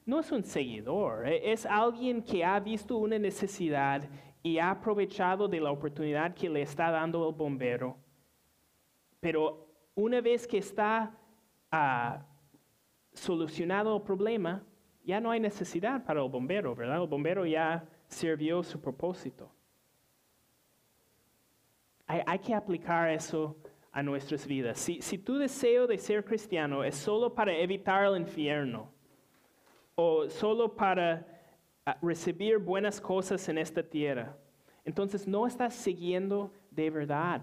No 0.05 0.19
es 0.19 0.33
un 0.33 0.43
seguidor, 0.43 1.29
e-, 1.29 1.53
es 1.53 1.65
alguien 1.65 2.21
que 2.25 2.45
ha 2.45 2.59
visto 2.59 2.97
una 2.97 3.21
necesidad 3.21 4.03
y 4.43 4.59
ha 4.59 4.73
aprovechado 4.73 5.47
de 5.47 5.61
la 5.61 5.71
oportunidad 5.71 6.35
que 6.35 6.51
le 6.51 6.63
está 6.63 6.91
dando 6.91 7.29
el 7.29 7.33
bombero. 7.37 7.97
Pero 9.21 9.69
una 9.95 10.21
vez 10.21 10.45
que 10.45 10.59
está 10.59 11.17
uh, 11.73 12.21
solucionado 13.13 13.97
el 13.97 14.03
problema, 14.03 14.65
ya 15.05 15.21
no 15.21 15.31
hay 15.31 15.39
necesidad 15.39 16.05
para 16.05 16.21
el 16.21 16.29
bombero, 16.29 16.75
¿verdad? 16.75 17.01
El 17.01 17.09
bombero 17.09 17.47
ya 17.47 17.87
sirvió 18.09 18.65
su 18.65 18.81
propósito. 18.81 19.53
Hay, 22.09 22.39
que 22.41 22.53
aplicar 22.53 23.09
eso 23.09 23.57
a 23.95 24.03
nuestras 24.03 24.45
vidas. 24.45 24.77
Si, 24.81 25.01
si 25.01 25.17
tu 25.17 25.39
deseo 25.39 25.87
de 25.87 25.99
ser 25.99 26.25
cristiano 26.25 26.83
es 26.83 26.97
solo 26.97 27.33
para 27.33 27.57
evitar 27.57 28.05
el 28.05 28.21
infierno 28.21 28.91
o 29.95 30.29
solo 30.29 30.75
para 30.75 31.25
ah, 31.87 31.97
recibir 32.03 32.59
buenas 32.59 33.01
cosas 33.01 33.49
en 33.49 33.57
esta 33.57 33.85
tierra, 33.85 34.37
entonces 34.85 35.29
no 35.29 35.47
estás 35.47 35.75
siguiendo 35.75 36.53
de 36.73 36.91
verdad. 36.91 37.43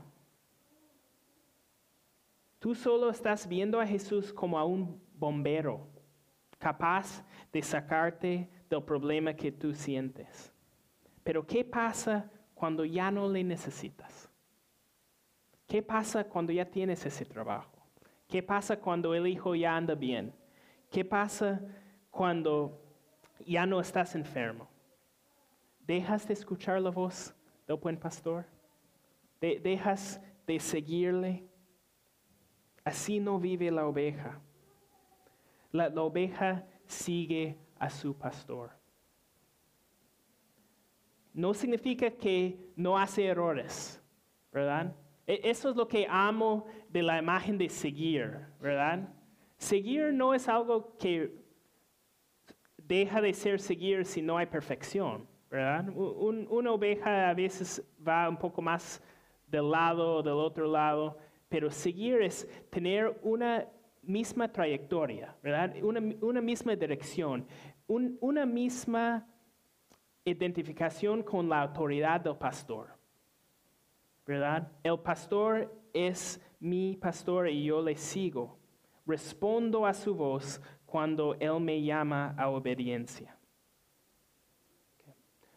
Tú 2.60 2.76
solo 2.76 3.10
estás 3.10 3.48
viendo 3.48 3.80
a 3.80 3.88
Jesús 3.88 4.34
como 4.34 4.60
a 4.60 4.66
un 4.66 5.02
bombero, 5.14 5.88
capaz 6.60 7.24
de 7.54 7.62
sacarte 7.62 8.50
del 8.70 8.84
problema 8.84 9.34
que 9.34 9.54
tú 9.54 9.74
sientes. 9.74 10.52
Pero 11.24 11.48
¿qué 11.48 11.64
pasa 11.64 12.30
cuando 12.54 12.84
ya 12.84 13.10
no 13.10 13.30
le 13.30 13.42
necesitas? 13.42 14.31
¿Qué 15.72 15.82
pasa 15.82 16.26
cuando 16.26 16.52
ya 16.52 16.66
tienes 16.66 17.06
ese 17.06 17.24
trabajo? 17.24 17.72
¿Qué 18.28 18.44
pasa 18.44 18.78
cuando 18.78 19.16
el 19.16 19.26
hijo 19.26 19.56
ya 19.56 19.78
anda 19.78 19.96
bien? 19.96 20.36
¿Qué 20.90 21.06
pasa 21.06 21.62
cuando 22.10 22.78
ya 23.46 23.66
no 23.66 23.80
estás 23.80 24.14
enfermo? 24.16 24.68
¿Dejas 25.88 26.28
de 26.28 26.34
escuchar 26.34 26.82
la 26.82 26.90
voz 26.90 27.34
del 27.66 27.78
buen 27.78 27.96
pastor? 27.96 28.46
¿Dejas 29.40 30.20
de 30.46 30.60
seguirle? 30.60 31.48
Así 32.84 33.22
no 33.22 33.40
vive 33.40 33.72
la 33.72 33.88
oveja. 33.88 34.42
La, 35.72 35.88
la 35.88 36.02
oveja 36.02 36.66
sigue 36.86 37.58
a 37.80 37.90
su 37.90 38.14
pastor. 38.14 38.72
No 41.34 41.54
significa 41.54 42.12
que 42.12 42.74
no 42.76 42.98
hace 42.98 43.26
errores, 43.26 44.04
¿verdad? 44.52 44.94
E, 45.32 45.40
eso 45.50 45.70
es 45.70 45.78
lo 45.78 45.88
que 45.88 46.06
amo 46.10 46.66
de 46.90 47.02
la 47.02 47.18
imagen 47.18 47.58
de 47.58 47.70
seguir, 47.70 48.38
¿verdad? 48.60 49.08
Seguir 49.58 50.12
no 50.12 50.34
es 50.34 50.50
algo 50.50 50.98
que 50.98 51.34
deja 52.76 53.22
de 53.22 53.34
ser 53.34 53.62
seguir 53.62 54.04
si 54.04 54.22
no 54.22 54.38
hay 54.38 54.48
perfección, 54.48 55.26
¿verdad? 55.50 55.88
una 55.96 56.72
oveja 56.72 57.30
a 57.30 57.34
veces 57.34 57.82
va 58.06 58.28
un 58.28 58.36
poco 58.36 58.62
más 58.62 59.02
del 59.48 59.72
lado 59.72 60.16
o 60.18 60.22
del 60.22 60.34
otro 60.34 60.68
lado, 60.68 61.18
pero 61.48 61.72
seguir 61.72 62.22
es 62.22 62.46
tener 62.70 63.18
una 63.22 63.66
misma 64.02 64.52
trayectoria, 64.52 65.34
¿verdad? 65.42 65.76
Una, 65.82 66.42
misma 66.42 66.76
dirección, 66.76 67.48
una 67.88 68.46
misma 68.46 69.26
identificación 70.26 71.24
con 71.24 71.48
la 71.48 71.62
autoridad 71.62 72.20
del 72.20 72.36
pastor. 72.36 73.01
El 74.84 75.00
pastor 75.00 75.74
es 75.94 76.40
mi 76.60 76.96
pastor 76.96 77.50
y 77.50 77.66
yo 77.66 77.82
le 77.82 77.96
sigo. 77.96 78.58
Respondo 79.06 79.86
a 79.86 79.94
su 79.94 80.16
voz 80.16 80.62
cuando 80.86 81.36
Él 81.40 81.60
me 81.60 81.82
llama 81.82 82.36
a 82.38 82.50
obediencia. 82.50 83.38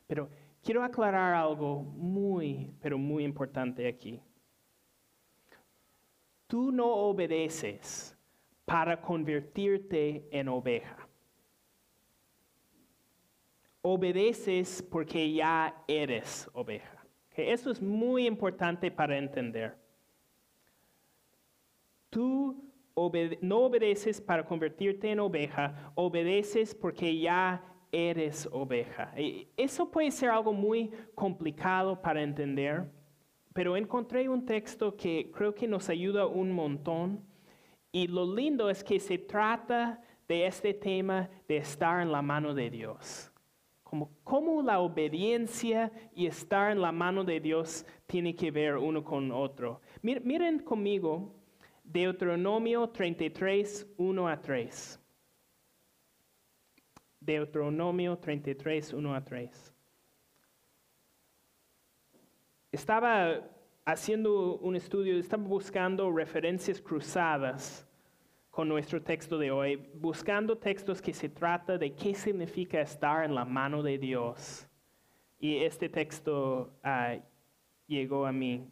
Pero 0.07 0.29
quiero 0.63 0.83
aclarar 0.83 1.35
algo 1.35 1.83
muy, 1.83 2.75
pero 2.81 2.99
muy 2.99 3.25
importante 3.25 3.87
aquí. 3.87 4.21
Tú 6.47 6.71
no 6.71 6.87
obedeces 6.87 8.17
para 8.65 9.01
convertirte 9.01 10.29
en 10.31 10.49
oveja. 10.49 11.09
Obedeces 13.83 14.83
porque 14.83 15.33
ya 15.33 15.85
eres 15.87 16.49
oveja. 16.55 16.94
Eso 17.35 17.71
es 17.71 17.83
muy 17.83 18.27
importante 18.27 18.91
para 18.91 19.19
entender. 19.19 19.77
Tú 22.11 22.63
no 23.41 23.59
obedeces 23.59 24.21
para 24.21 24.45
convertirte 24.45 25.11
en 25.11 25.19
oveja, 25.19 25.93
obedeces 25.97 26.75
porque 26.75 27.19
ya 27.19 27.65
eres 27.91 28.49
oveja. 28.53 29.13
eso 29.57 29.91
puede 29.91 30.11
ser 30.11 30.31
algo 30.31 30.53
muy 30.53 30.91
complicado 31.15 32.01
para 32.01 32.23
entender, 32.23 32.91
pero 33.53 33.77
encontré 33.77 34.29
un 34.29 34.45
texto 34.45 34.97
que 34.97 35.31
creo 35.33 35.55
que 35.55 35.67
nos 35.67 35.89
ayuda 35.89 36.27
un 36.27 36.53
montón. 36.53 37.25
Y 37.91 38.09
lo 38.09 38.33
lindo 38.35 38.71
es 38.71 38.83
que 38.83 38.99
se 38.99 39.19
trata 39.19 40.01
de 40.27 40.47
este 40.47 40.75
tema 40.75 41.29
de 41.47 41.59
estar 41.59 42.01
en 42.01 42.11
la 42.11 42.23
mano 42.23 42.55
de 42.55 42.71
Dios 42.71 43.34
como 43.95 44.11
cómo 44.25 44.61
la 44.61 44.81
obediencia 44.81 45.93
y 46.17 46.27
estar 46.27 46.73
en 46.73 46.81
la 46.81 46.91
mano 46.91 47.23
de 47.23 47.39
Dios 47.39 47.87
tiene 48.09 48.35
que 48.35 48.51
ver 48.51 48.77
uno 48.77 49.05
con 49.05 49.31
otro. 49.31 49.83
Miren 50.03 50.59
conmigo 50.65 51.33
Deuteronomio 51.85 52.89
33, 52.89 53.87
1 53.97 54.29
a 54.29 54.41
3. 54.41 55.01
Deuteronomio 57.21 58.19
33, 58.19 58.95
1 58.95 59.15
a 59.15 59.25
3. 59.25 59.73
Estaba 62.73 63.49
haciendo 63.85 64.57
un 64.57 64.75
estudio, 64.75 65.17
estaba 65.19 65.45
buscando 65.45 66.11
referencias 66.11 66.81
cruzadas 66.81 67.84
con 68.55 68.69
nuestro 68.69 69.03
texto 69.03 69.37
de 69.37 69.51
hoy, 69.51 69.75
buscando 69.95 70.57
textos 70.57 71.03
que 71.03 71.13
se 71.13 71.29
trata 71.29 71.77
de 71.77 71.93
qué 71.93 72.15
significa 72.15 72.81
estar 72.81 73.25
en 73.25 73.35
la 73.35 73.45
mano 73.45 73.83
de 73.83 73.99
Dios. 73.99 74.69
Y 75.41 75.57
este 75.57 75.89
texto 75.89 76.73
ah, 76.85 77.17
llegó 77.89 78.25
a 78.25 78.31
mí. 78.31 78.71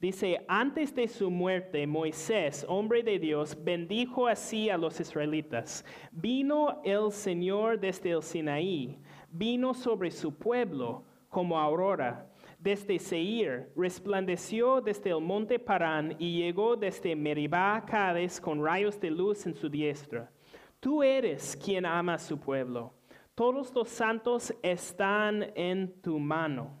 Dice, 0.00 0.42
antes 0.48 0.94
de 0.94 1.06
su 1.06 1.30
muerte, 1.30 1.86
Moisés, 1.86 2.64
hombre 2.66 3.02
de 3.02 3.18
Dios, 3.18 3.62
bendijo 3.62 4.26
así 4.26 4.70
a 4.70 4.78
los 4.78 4.98
israelitas. 4.98 5.84
Vino 6.10 6.80
el 6.82 7.12
Señor 7.12 7.78
desde 7.78 8.12
el 8.12 8.22
Sinaí, 8.22 8.98
vino 9.28 9.74
sobre 9.74 10.10
su 10.10 10.34
pueblo 10.34 11.04
como 11.28 11.58
aurora 11.58 12.26
desde 12.58 12.98
Seir, 12.98 13.72
resplandeció 13.76 14.80
desde 14.80 15.10
el 15.10 15.20
monte 15.20 15.58
Parán 15.58 16.16
y 16.18 16.38
llegó 16.40 16.76
desde 16.76 17.14
Meribá 17.14 17.76
a 17.76 17.84
Cades 17.84 18.40
con 18.40 18.62
rayos 18.64 19.00
de 19.00 19.10
luz 19.10 19.46
en 19.46 19.54
su 19.54 19.68
diestra. 19.68 20.30
Tú 20.80 21.02
eres 21.02 21.56
quien 21.56 21.86
ama 21.86 22.14
a 22.14 22.18
su 22.18 22.38
pueblo. 22.38 22.94
Todos 23.34 23.72
los 23.72 23.88
santos 23.88 24.52
están 24.62 25.52
en 25.54 26.00
tu 26.02 26.18
mano. 26.18 26.76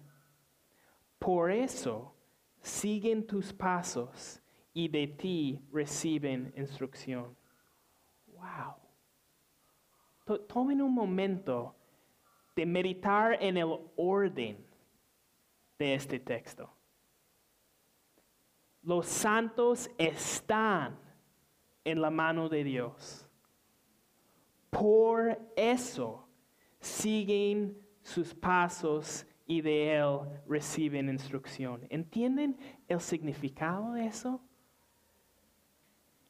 Por 1.18 1.50
eso 1.52 2.14
siguen 2.60 3.26
tus 3.26 3.52
pasos 3.52 4.40
y 4.74 4.88
de 4.88 5.06
ti 5.06 5.60
reciben 5.72 6.52
instrucción. 6.56 7.36
Wow. 8.26 8.74
To- 10.26 10.40
Tomen 10.40 10.82
un 10.82 10.92
momento 10.92 11.74
de 12.56 12.66
meditar 12.66 13.38
en 13.40 13.56
el 13.56 13.68
orden 13.96 14.67
de 15.78 15.94
este 15.94 16.18
texto. 16.18 16.70
Los 18.82 19.06
santos 19.06 19.90
están 19.98 20.98
en 21.84 22.00
la 22.00 22.10
mano 22.10 22.48
de 22.48 22.64
Dios. 22.64 23.26
Por 24.70 25.38
eso 25.56 26.28
siguen 26.80 27.78
sus 28.02 28.34
pasos 28.34 29.26
y 29.46 29.60
de 29.62 29.96
Él 29.96 30.18
reciben 30.46 31.08
instrucción. 31.08 31.86
¿Entienden 31.88 32.56
el 32.86 33.00
significado 33.00 33.92
de 33.92 34.06
eso? 34.06 34.40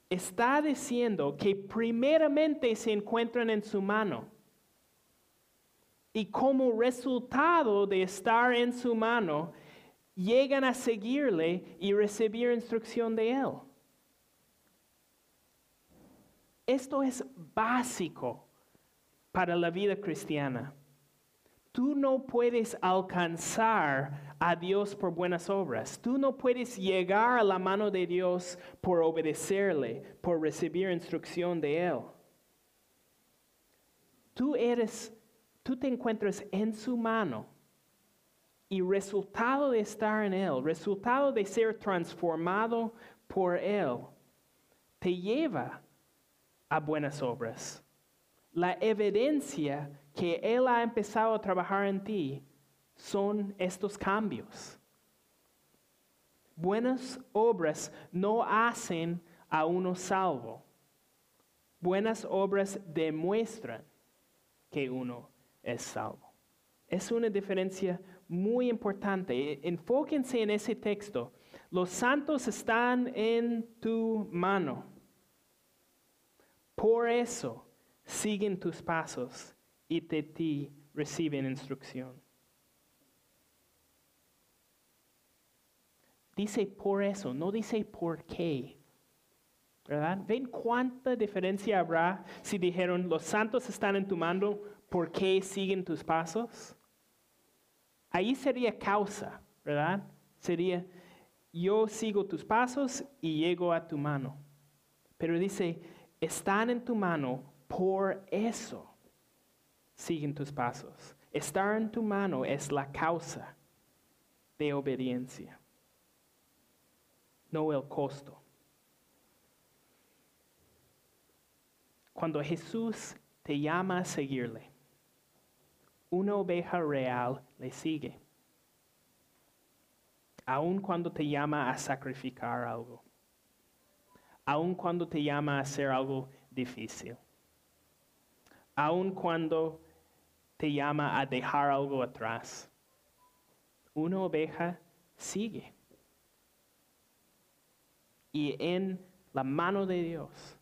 Está 0.09 0.63
diciendo 0.63 1.37
que 1.37 1.55
primeramente 1.55 2.75
se 2.77 2.93
encuentran 2.93 3.51
en 3.51 3.63
su 3.63 3.83
mano. 3.83 4.29
Y 6.13 6.27
como 6.27 6.73
resultado 6.79 7.87
de 7.87 8.03
estar 8.03 8.55
en 8.55 8.73
su 8.73 8.95
mano, 8.95 9.53
llegan 10.15 10.65
a 10.65 10.75
seguirle 10.75 11.77
y 11.79 11.93
recibir 11.93 12.53
instrucción 12.53 13.15
de 13.15 13.33
Él. 13.33 13.53
Esto 16.67 17.03
es 17.03 17.25
básico 17.55 18.45
para 19.33 19.57
la 19.57 19.71
vida 19.71 19.97
cristiana. 19.97 20.75
Tú 21.73 21.95
no 21.95 22.27
puedes 22.27 22.77
alcanzar 22.83 24.37
a 24.41 24.57
Dios 24.57 24.97
por 24.97 25.13
buenas 25.13 25.49
obras. 25.49 26.01
Tú 26.01 26.19
no 26.19 26.37
puedes 26.37 26.77
llegar 26.77 27.39
a 27.39 27.45
la 27.45 27.59
mano 27.59 27.91
de 27.91 28.07
Dios 28.07 28.59
por 28.81 29.03
obedecerle, 29.03 30.03
por 30.21 30.41
recibir 30.41 30.91
instrucción 30.91 31.61
de 31.61 31.87
Él. 31.87 32.01
Tú 34.35 34.57
eres, 34.57 35.17
tú 35.69 35.77
te 35.77 35.87
encuentras 35.87 36.43
en 36.51 36.73
su 36.73 36.97
mano 36.97 37.45
y 38.71 38.81
resultado 38.81 39.71
de 39.71 39.81
estar 39.81 40.25
en 40.25 40.33
Él, 40.33 40.65
resultado 40.65 41.31
de 41.31 41.45
ser 41.45 41.79
transformado 41.79 42.95
por 43.27 43.59
Él, 43.59 43.99
te 44.99 45.15
lleva 45.15 45.83
a 46.71 46.81
buenas 46.81 47.21
obras. 47.21 47.85
La 48.51 48.79
evidencia 48.81 49.91
que 50.15 50.41
Él 50.43 50.67
ha 50.69 50.83
empezado 50.83 51.35
a 51.35 51.41
trabajar 51.43 51.85
en 51.85 52.03
ti 52.03 52.43
son 52.95 53.55
estos 53.59 53.99
cambios. 53.99 54.81
Buenas 56.57 57.21
obras 57.35 57.93
no 58.11 58.43
hacen 58.43 59.23
a 59.51 59.67
uno 59.67 59.95
salvo. 59.95 60.65
Buenas 61.79 62.27
obras 62.31 62.81
demuestran 62.87 63.85
que 64.71 64.89
uno 64.89 65.29
es 65.73 65.83
salvo. 65.83 66.35
Es 66.87 67.13
una 67.13 67.29
diferencia 67.29 68.01
muy 68.27 68.69
importante. 68.69 69.67
Enfóquense 69.67 70.41
en 70.41 70.51
ese 70.51 70.75
texto. 70.75 71.33
Los 71.71 71.91
santos 71.91 72.49
están 72.49 73.13
en 73.15 73.67
tu 73.81 74.29
mano. 74.31 74.87
Por 76.75 77.09
eso 77.09 77.67
siguen 78.05 78.59
tus 78.59 78.81
pasos 78.81 79.55
y 79.89 80.01
de 80.01 80.23
ti 80.23 80.73
reciben 80.95 81.47
instrucción. 81.47 82.21
Dice 86.37 86.67
por 86.67 87.03
eso, 87.03 87.35
no 87.35 87.51
dice 87.51 87.85
por 87.85 88.25
qué. 88.25 88.79
¿Verdad? 89.87 90.19
¿Ven 90.27 90.47
cuánta 90.47 91.17
diferencia 91.17 91.81
habrá 91.81 92.25
si 92.43 92.59
dijeron 92.59 93.09
los 93.09 93.23
santos 93.23 93.69
están 93.69 93.97
en 93.97 94.07
tu 94.07 94.17
mano, 94.17 94.61
por 94.89 95.11
qué 95.11 95.41
siguen 95.43 95.85
tus 95.85 96.03
pasos? 96.03 96.75
Ahí 98.11 98.35
sería 98.35 98.79
causa, 98.79 99.41
¿verdad? 99.65 100.03
Sería 100.39 100.85
yo 101.53 101.89
sigo 101.89 102.25
tus 102.25 102.45
pasos 102.45 103.05
y 103.21 103.39
llego 103.39 103.73
a 103.73 103.87
tu 103.87 103.97
mano. 103.97 104.37
Pero 105.17 105.39
dice, 105.39 105.81
están 106.21 106.71
en 106.71 106.85
tu 106.85 106.95
mano, 106.95 107.43
por 107.67 108.25
eso 108.31 108.89
siguen 109.95 110.35
tus 110.35 110.53
pasos. 110.53 111.17
Estar 111.33 111.77
en 111.77 111.91
tu 111.91 112.03
mano 112.03 112.45
es 112.45 112.71
la 112.71 112.91
causa 112.91 113.57
de 114.59 114.73
obediencia, 114.73 115.59
no 117.51 117.73
el 117.73 117.87
costo. 117.89 118.41
Cuando 122.13 122.43
Jesús 122.43 123.15
te 123.43 123.59
llama 123.59 123.99
a 123.99 124.05
seguirle, 124.05 124.68
una 126.11 126.35
oveja 126.35 126.81
real 126.81 127.43
le 127.59 127.71
sigue, 127.71 128.19
aun 130.47 130.81
cuando 130.81 131.11
te 131.13 131.27
llama 131.27 131.71
a 131.71 131.77
sacrificar 131.77 132.65
algo 132.65 133.03
aun 134.49 134.75
cuando 134.75 135.07
te 135.07 135.23
llama 135.23 135.59
a 135.59 135.61
hacer 135.61 135.91
algo 135.91 136.31
difícil, 136.51 137.19
aun 138.75 139.13
cuando 139.13 139.79
te 140.57 140.73
llama 140.73 141.21
a 141.21 141.27
dejar 141.27 141.71
algo 141.71 142.03
atrás. 142.03 142.71
Una 143.93 144.21
oveja 144.21 144.81
sigue. 145.19 145.75
Y 148.33 148.57
en 148.59 148.99
la 149.35 149.45
mano 149.45 149.85
de 149.85 150.03
Dios 150.03 150.57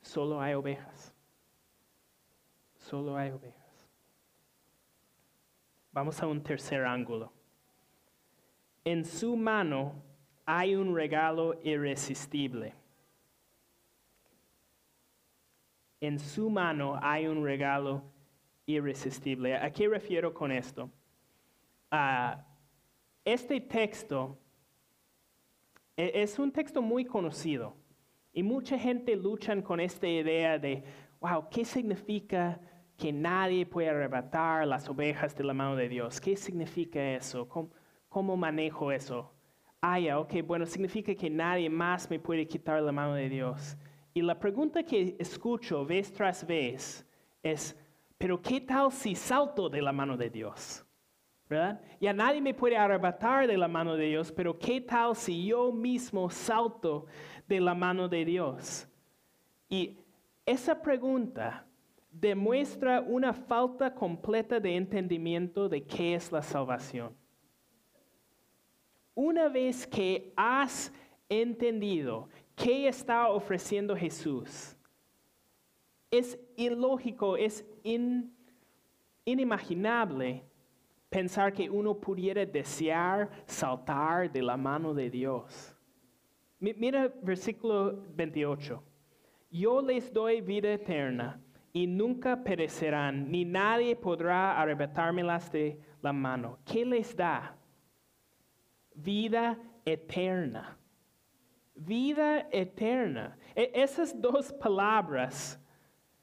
solo 0.00 0.40
hay 0.40 0.54
ovejas. 0.54 1.14
Solo 2.78 3.18
hay 3.18 3.32
ovejas. 3.32 3.59
Vamos 5.92 6.22
a 6.22 6.26
un 6.26 6.42
tercer 6.42 6.84
ángulo. 6.84 7.32
En 8.84 9.04
su 9.04 9.36
mano 9.36 9.94
hay 10.46 10.74
un 10.74 10.94
regalo 10.94 11.58
irresistible. 11.62 12.74
en 16.00 16.18
su 16.18 16.48
mano 16.48 16.98
hay 17.00 17.26
un 17.26 17.44
regalo 17.44 18.02
irresistible. 18.66 19.54
¿A 19.54 19.70
qué 19.70 19.86
refiero 19.88 20.32
con 20.32 20.50
esto? 20.50 20.90
Este 23.24 23.60
texto 23.60 24.38
es 25.96 26.38
un 26.38 26.50
texto 26.50 26.80
muy 26.80 27.04
conocido 27.04 27.74
y 28.32 28.42
mucha 28.42 28.78
gente 28.78 29.14
lucha 29.14 29.60
con 29.62 29.80
esta 29.80 30.08
idea 30.08 30.58
de, 30.58 30.82
wow, 31.20 31.48
¿qué 31.50 31.64
significa 31.64 32.58
que 33.00 33.12
nadie 33.12 33.64
puede 33.64 33.88
arrebatar 33.88 34.66
las 34.66 34.86
ovejas 34.86 35.34
de 35.34 35.42
la 35.42 35.54
mano 35.54 35.74
de 35.74 35.88
Dios? 35.88 36.20
¿Qué 36.20 36.36
significa 36.36 37.00
eso? 37.00 37.48
¿Cómo, 38.08 38.36
manejo 38.36 38.92
eso? 38.92 39.32
Ah, 39.80 39.98
ya, 39.98 40.18
ok, 40.18 40.34
bueno, 40.44 40.66
significa 40.66 41.14
que 41.14 41.30
nadie 41.30 41.70
más 41.70 42.10
me 42.10 42.18
puede 42.18 42.46
quitar 42.46 42.82
la 42.82 42.92
mano 42.92 43.14
de 43.14 43.30
Dios. 43.30 43.78
Y 44.12 44.20
la 44.20 44.38
pregunta 44.38 44.82
que 44.82 45.16
escucho 45.18 45.86
vez 45.86 46.12
tras 46.12 46.46
vez 46.46 47.06
es, 47.42 47.74
pero 48.18 48.42
¿qué 48.42 48.60
tal 48.60 48.92
si 48.92 49.14
salto 49.14 49.70
de 49.70 49.80
la 49.80 49.92
mano 49.92 50.18
de 50.18 50.28
Dios? 50.28 50.84
¿Verdad? 51.48 51.80
Ya 52.00 52.12
nadie 52.12 52.42
me 52.42 52.52
puede 52.52 52.76
arrebatar 52.76 53.46
de 53.46 53.56
la 53.56 53.66
mano 53.66 53.96
de 53.96 54.08
Dios, 54.08 54.30
pero 54.30 54.58
¿qué 54.58 54.82
tal 54.82 55.16
si 55.16 55.46
yo 55.46 55.72
mismo 55.72 56.28
salto 56.28 57.06
de 57.48 57.60
la 57.60 57.74
mano 57.74 58.08
de 58.08 58.26
Dios? 58.26 58.86
Y 59.70 59.96
esa 60.44 60.82
pregunta 60.82 61.64
demuestra 62.10 63.00
una 63.00 63.32
falta 63.32 63.94
completa 63.94 64.58
de 64.58 64.76
entendimiento 64.76 65.68
de 65.68 65.82
qué 65.82 66.14
es 66.14 66.32
la 66.32 66.42
salvación. 66.42 67.14
Una 69.14 69.48
vez 69.48 69.86
que 69.86 70.32
has 70.36 70.92
entendido 71.28 72.28
qué 72.56 72.88
está 72.88 73.28
ofreciendo 73.28 73.96
Jesús, 73.96 74.76
es 76.10 76.38
ilógico, 76.56 77.36
es 77.36 77.64
in, 77.84 78.34
inimaginable 79.24 80.42
pensar 81.08 81.52
que 81.52 81.70
uno 81.70 81.94
pudiera 81.94 82.44
desear 82.44 83.30
saltar 83.46 84.30
de 84.30 84.42
la 84.42 84.56
mano 84.56 84.94
de 84.94 85.10
Dios. 85.10 85.76
Mira 86.58 87.12
versículo 87.22 88.04
28. 88.14 88.82
Yo 89.50 89.80
les 89.80 90.12
doy 90.12 90.40
vida 90.40 90.72
eterna 90.72 91.40
y 91.72 91.86
nunca 91.86 92.42
perecerán, 92.42 93.30
ni 93.30 93.44
nadie 93.44 93.96
podrá 93.96 94.60
arrebatármelas 94.60 95.50
de 95.52 95.80
la 96.02 96.12
mano. 96.12 96.58
¿Qué 96.64 96.84
les 96.84 97.14
da? 97.14 97.56
vida 99.02 99.58
eterna. 99.84 100.76
Vida 101.74 102.48
eterna. 102.52 103.36
E- 103.54 103.72
esas 103.74 104.12
dos 104.20 104.52
palabras 104.52 105.58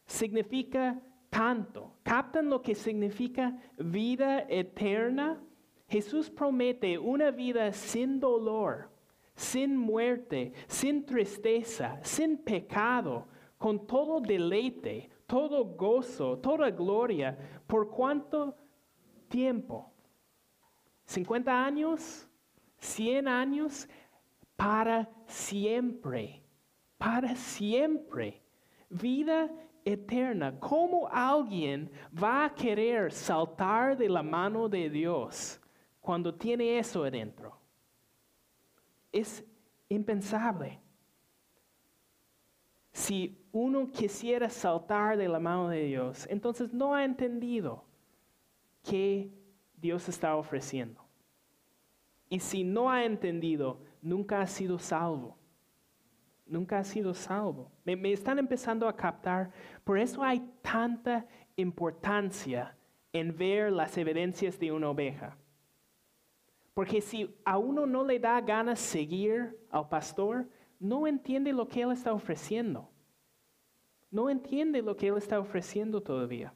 significa 0.05 0.99
tanto. 1.29 1.93
¿Captan 2.03 2.49
lo 2.49 2.61
que 2.61 2.75
significa 2.75 3.57
vida 3.77 4.45
eterna? 4.49 5.41
Jesús 5.87 6.29
promete 6.29 6.97
una 6.97 7.31
vida 7.31 7.71
sin 7.71 8.19
dolor, 8.19 8.89
sin 9.35 9.75
muerte, 9.77 10.51
sin 10.67 11.05
tristeza, 11.05 11.99
sin 12.03 12.37
pecado, 12.37 13.27
con 13.57 13.87
todo 13.87 14.19
deleite, 14.19 15.09
todo 15.27 15.65
gozo, 15.65 16.37
toda 16.39 16.71
gloria. 16.71 17.37
¿Por 17.67 17.89
cuánto 17.89 18.55
tiempo? 19.27 19.91
¿50 21.07 21.47
años? 21.49 22.27
¿100 22.79 23.27
años? 23.27 23.87
Para 24.55 25.09
siempre. 25.27 26.41
Para 26.97 27.35
siempre. 27.35 28.41
Vida 28.89 29.51
eterna. 29.83 30.57
¿Cómo 30.59 31.07
alguien 31.09 31.91
va 32.11 32.45
a 32.45 32.55
querer 32.55 33.11
saltar 33.11 33.97
de 33.97 34.09
la 34.09 34.23
mano 34.23 34.69
de 34.69 34.89
Dios 34.89 35.59
cuando 35.99 36.33
tiene 36.33 36.79
eso 36.79 37.03
adentro? 37.03 37.59
Es 39.11 39.43
impensable. 39.89 40.79
Si 42.91 43.46
uno 43.57 43.87
quisiera 43.91 44.49
saltar 44.49 45.17
de 45.17 45.27
la 45.27 45.39
mano 45.39 45.69
de 45.69 45.83
Dios, 45.83 46.27
entonces 46.29 46.73
no 46.73 46.93
ha 46.93 47.03
entendido 47.03 47.83
qué 48.83 49.31
Dios 49.75 50.07
está 50.09 50.35
ofreciendo. 50.35 51.03
Y 52.29 52.39
si 52.39 52.63
no 52.63 52.89
ha 52.89 53.03
entendido, 53.03 53.79
nunca 54.01 54.41
ha 54.41 54.47
sido 54.47 54.77
salvo. 54.77 55.37
Nunca 56.45 56.79
ha 56.79 56.83
sido 56.83 57.13
salvo. 57.13 57.71
Me, 57.83 58.11
están 58.11 58.37
empezando 58.37 58.87
a 58.87 58.95
captar. 58.95 59.51
Por 59.83 59.97
eso 59.97 60.23
hay 60.23 60.39
tanta 60.61 61.25
importancia 61.55 62.75
en 63.11 63.35
ver 63.35 63.71
las 63.71 63.97
evidencias 63.97 64.59
de 64.59 64.71
una 64.71 64.89
oveja. 64.89 65.37
Porque 66.73 67.01
si 67.01 67.35
a 67.43 67.57
uno 67.57 67.85
no 67.85 68.03
le 68.03 68.19
da 68.19 68.39
ganas 68.39 68.79
seguir 68.79 69.57
al 69.71 69.89
pastor, 69.89 70.47
no 70.79 71.07
entiende 71.07 71.51
lo 71.51 71.67
que 71.67 71.81
él 71.81 71.91
está 71.91 72.13
ofreciendo. 72.13 72.89
No 74.09 74.29
entiende 74.29 74.81
lo 74.81 74.95
que 74.95 75.07
él 75.07 75.17
está 75.17 75.39
ofreciendo 75.39 76.01
todavía. 76.01 76.53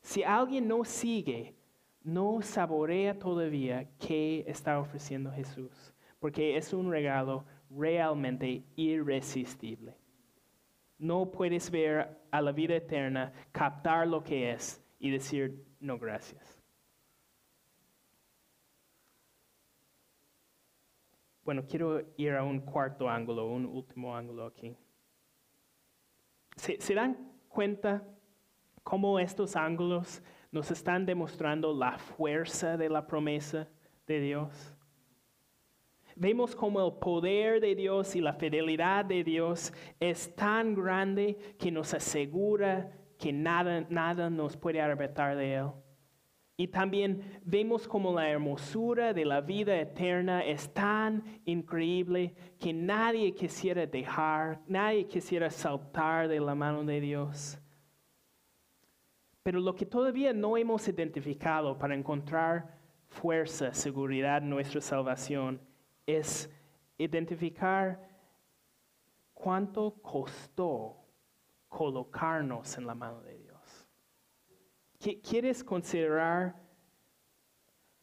Si 0.00 0.22
alguien 0.22 0.66
no 0.66 0.84
sigue, 0.84 1.54
no 2.02 2.42
saborea 2.42 3.18
todavía 3.18 3.88
qué 3.98 4.44
está 4.46 4.78
ofreciendo 4.78 5.30
Jesús, 5.30 5.94
porque 6.18 6.56
es 6.56 6.72
un 6.72 6.90
regalo 6.90 7.44
realmente 7.70 8.64
irresistible. 8.74 9.96
No 10.98 11.30
puedes 11.30 11.70
ver 11.70 12.20
a 12.30 12.40
la 12.40 12.52
vida 12.52 12.76
eterna, 12.76 13.32
captar 13.52 14.06
lo 14.06 14.22
que 14.22 14.52
es 14.52 14.82
y 14.98 15.10
decir 15.10 15.64
no 15.80 15.98
gracias. 15.98 16.62
Bueno, 21.44 21.64
quiero 21.66 22.00
ir 22.16 22.32
a 22.32 22.44
un 22.44 22.60
cuarto 22.60 23.08
ángulo, 23.08 23.46
un 23.46 23.66
último 23.66 24.16
ángulo 24.16 24.46
aquí. 24.46 24.76
¿Se, 26.56 26.94
dan 26.94 27.16
cuenta 27.48 28.02
cómo 28.82 29.18
estos 29.18 29.56
ángulos 29.56 30.22
nos 30.50 30.70
están 30.70 31.06
demostrando 31.06 31.72
la 31.72 31.98
fuerza 31.98 32.76
de 32.76 32.88
la 32.88 33.06
promesa 33.06 33.68
de 34.06 34.20
Dios? 34.20 34.74
Vemos 36.14 36.54
como 36.54 36.84
el 36.84 36.92
poder 36.98 37.60
de 37.60 37.74
Dios 37.74 38.14
y 38.16 38.20
la 38.20 38.34
fidelidad 38.34 39.04
de 39.04 39.24
Dios 39.24 39.72
es 39.98 40.34
tan 40.34 40.74
grande 40.74 41.38
que 41.58 41.70
nos 41.70 41.94
asegura 41.94 42.92
que 43.18 43.32
nada, 43.32 43.86
nada 43.88 44.28
nos 44.28 44.56
puede 44.56 44.80
arrebatar 44.80 45.36
de 45.36 45.54
Él. 45.54 45.70
Y 46.56 46.68
también 46.68 47.40
vemos 47.44 47.88
como 47.88 48.12
la 48.12 48.28
hermosura 48.28 49.12
de 49.12 49.24
la 49.24 49.40
vida 49.40 49.78
eterna 49.80 50.44
es 50.44 50.72
tan 50.72 51.40
increíble 51.44 52.34
que 52.58 52.72
nadie 52.72 53.34
quisiera 53.34 53.86
dejar, 53.86 54.60
nadie 54.66 55.06
quisiera 55.06 55.50
saltar 55.50 56.28
de 56.28 56.40
la 56.40 56.54
mano 56.54 56.84
de 56.84 57.00
Dios. 57.00 57.58
Pero 59.42 59.60
lo 59.60 59.74
que 59.74 59.86
todavía 59.86 60.32
no 60.32 60.56
hemos 60.56 60.86
identificado 60.86 61.76
para 61.78 61.94
encontrar 61.94 62.78
fuerza, 63.08 63.72
seguridad 63.72 64.38
en 64.38 64.50
nuestra 64.50 64.80
salvación 64.80 65.60
es 66.06 66.50
identificar 66.98 68.08
cuánto 69.34 69.94
costó 70.02 70.96
colocarnos 71.68 72.76
en 72.78 72.86
la 72.86 72.94
mano 72.94 73.20
de 73.22 73.38
Dios. 73.38 73.41
¿Quieres 75.02 75.64
considerar 75.64 76.54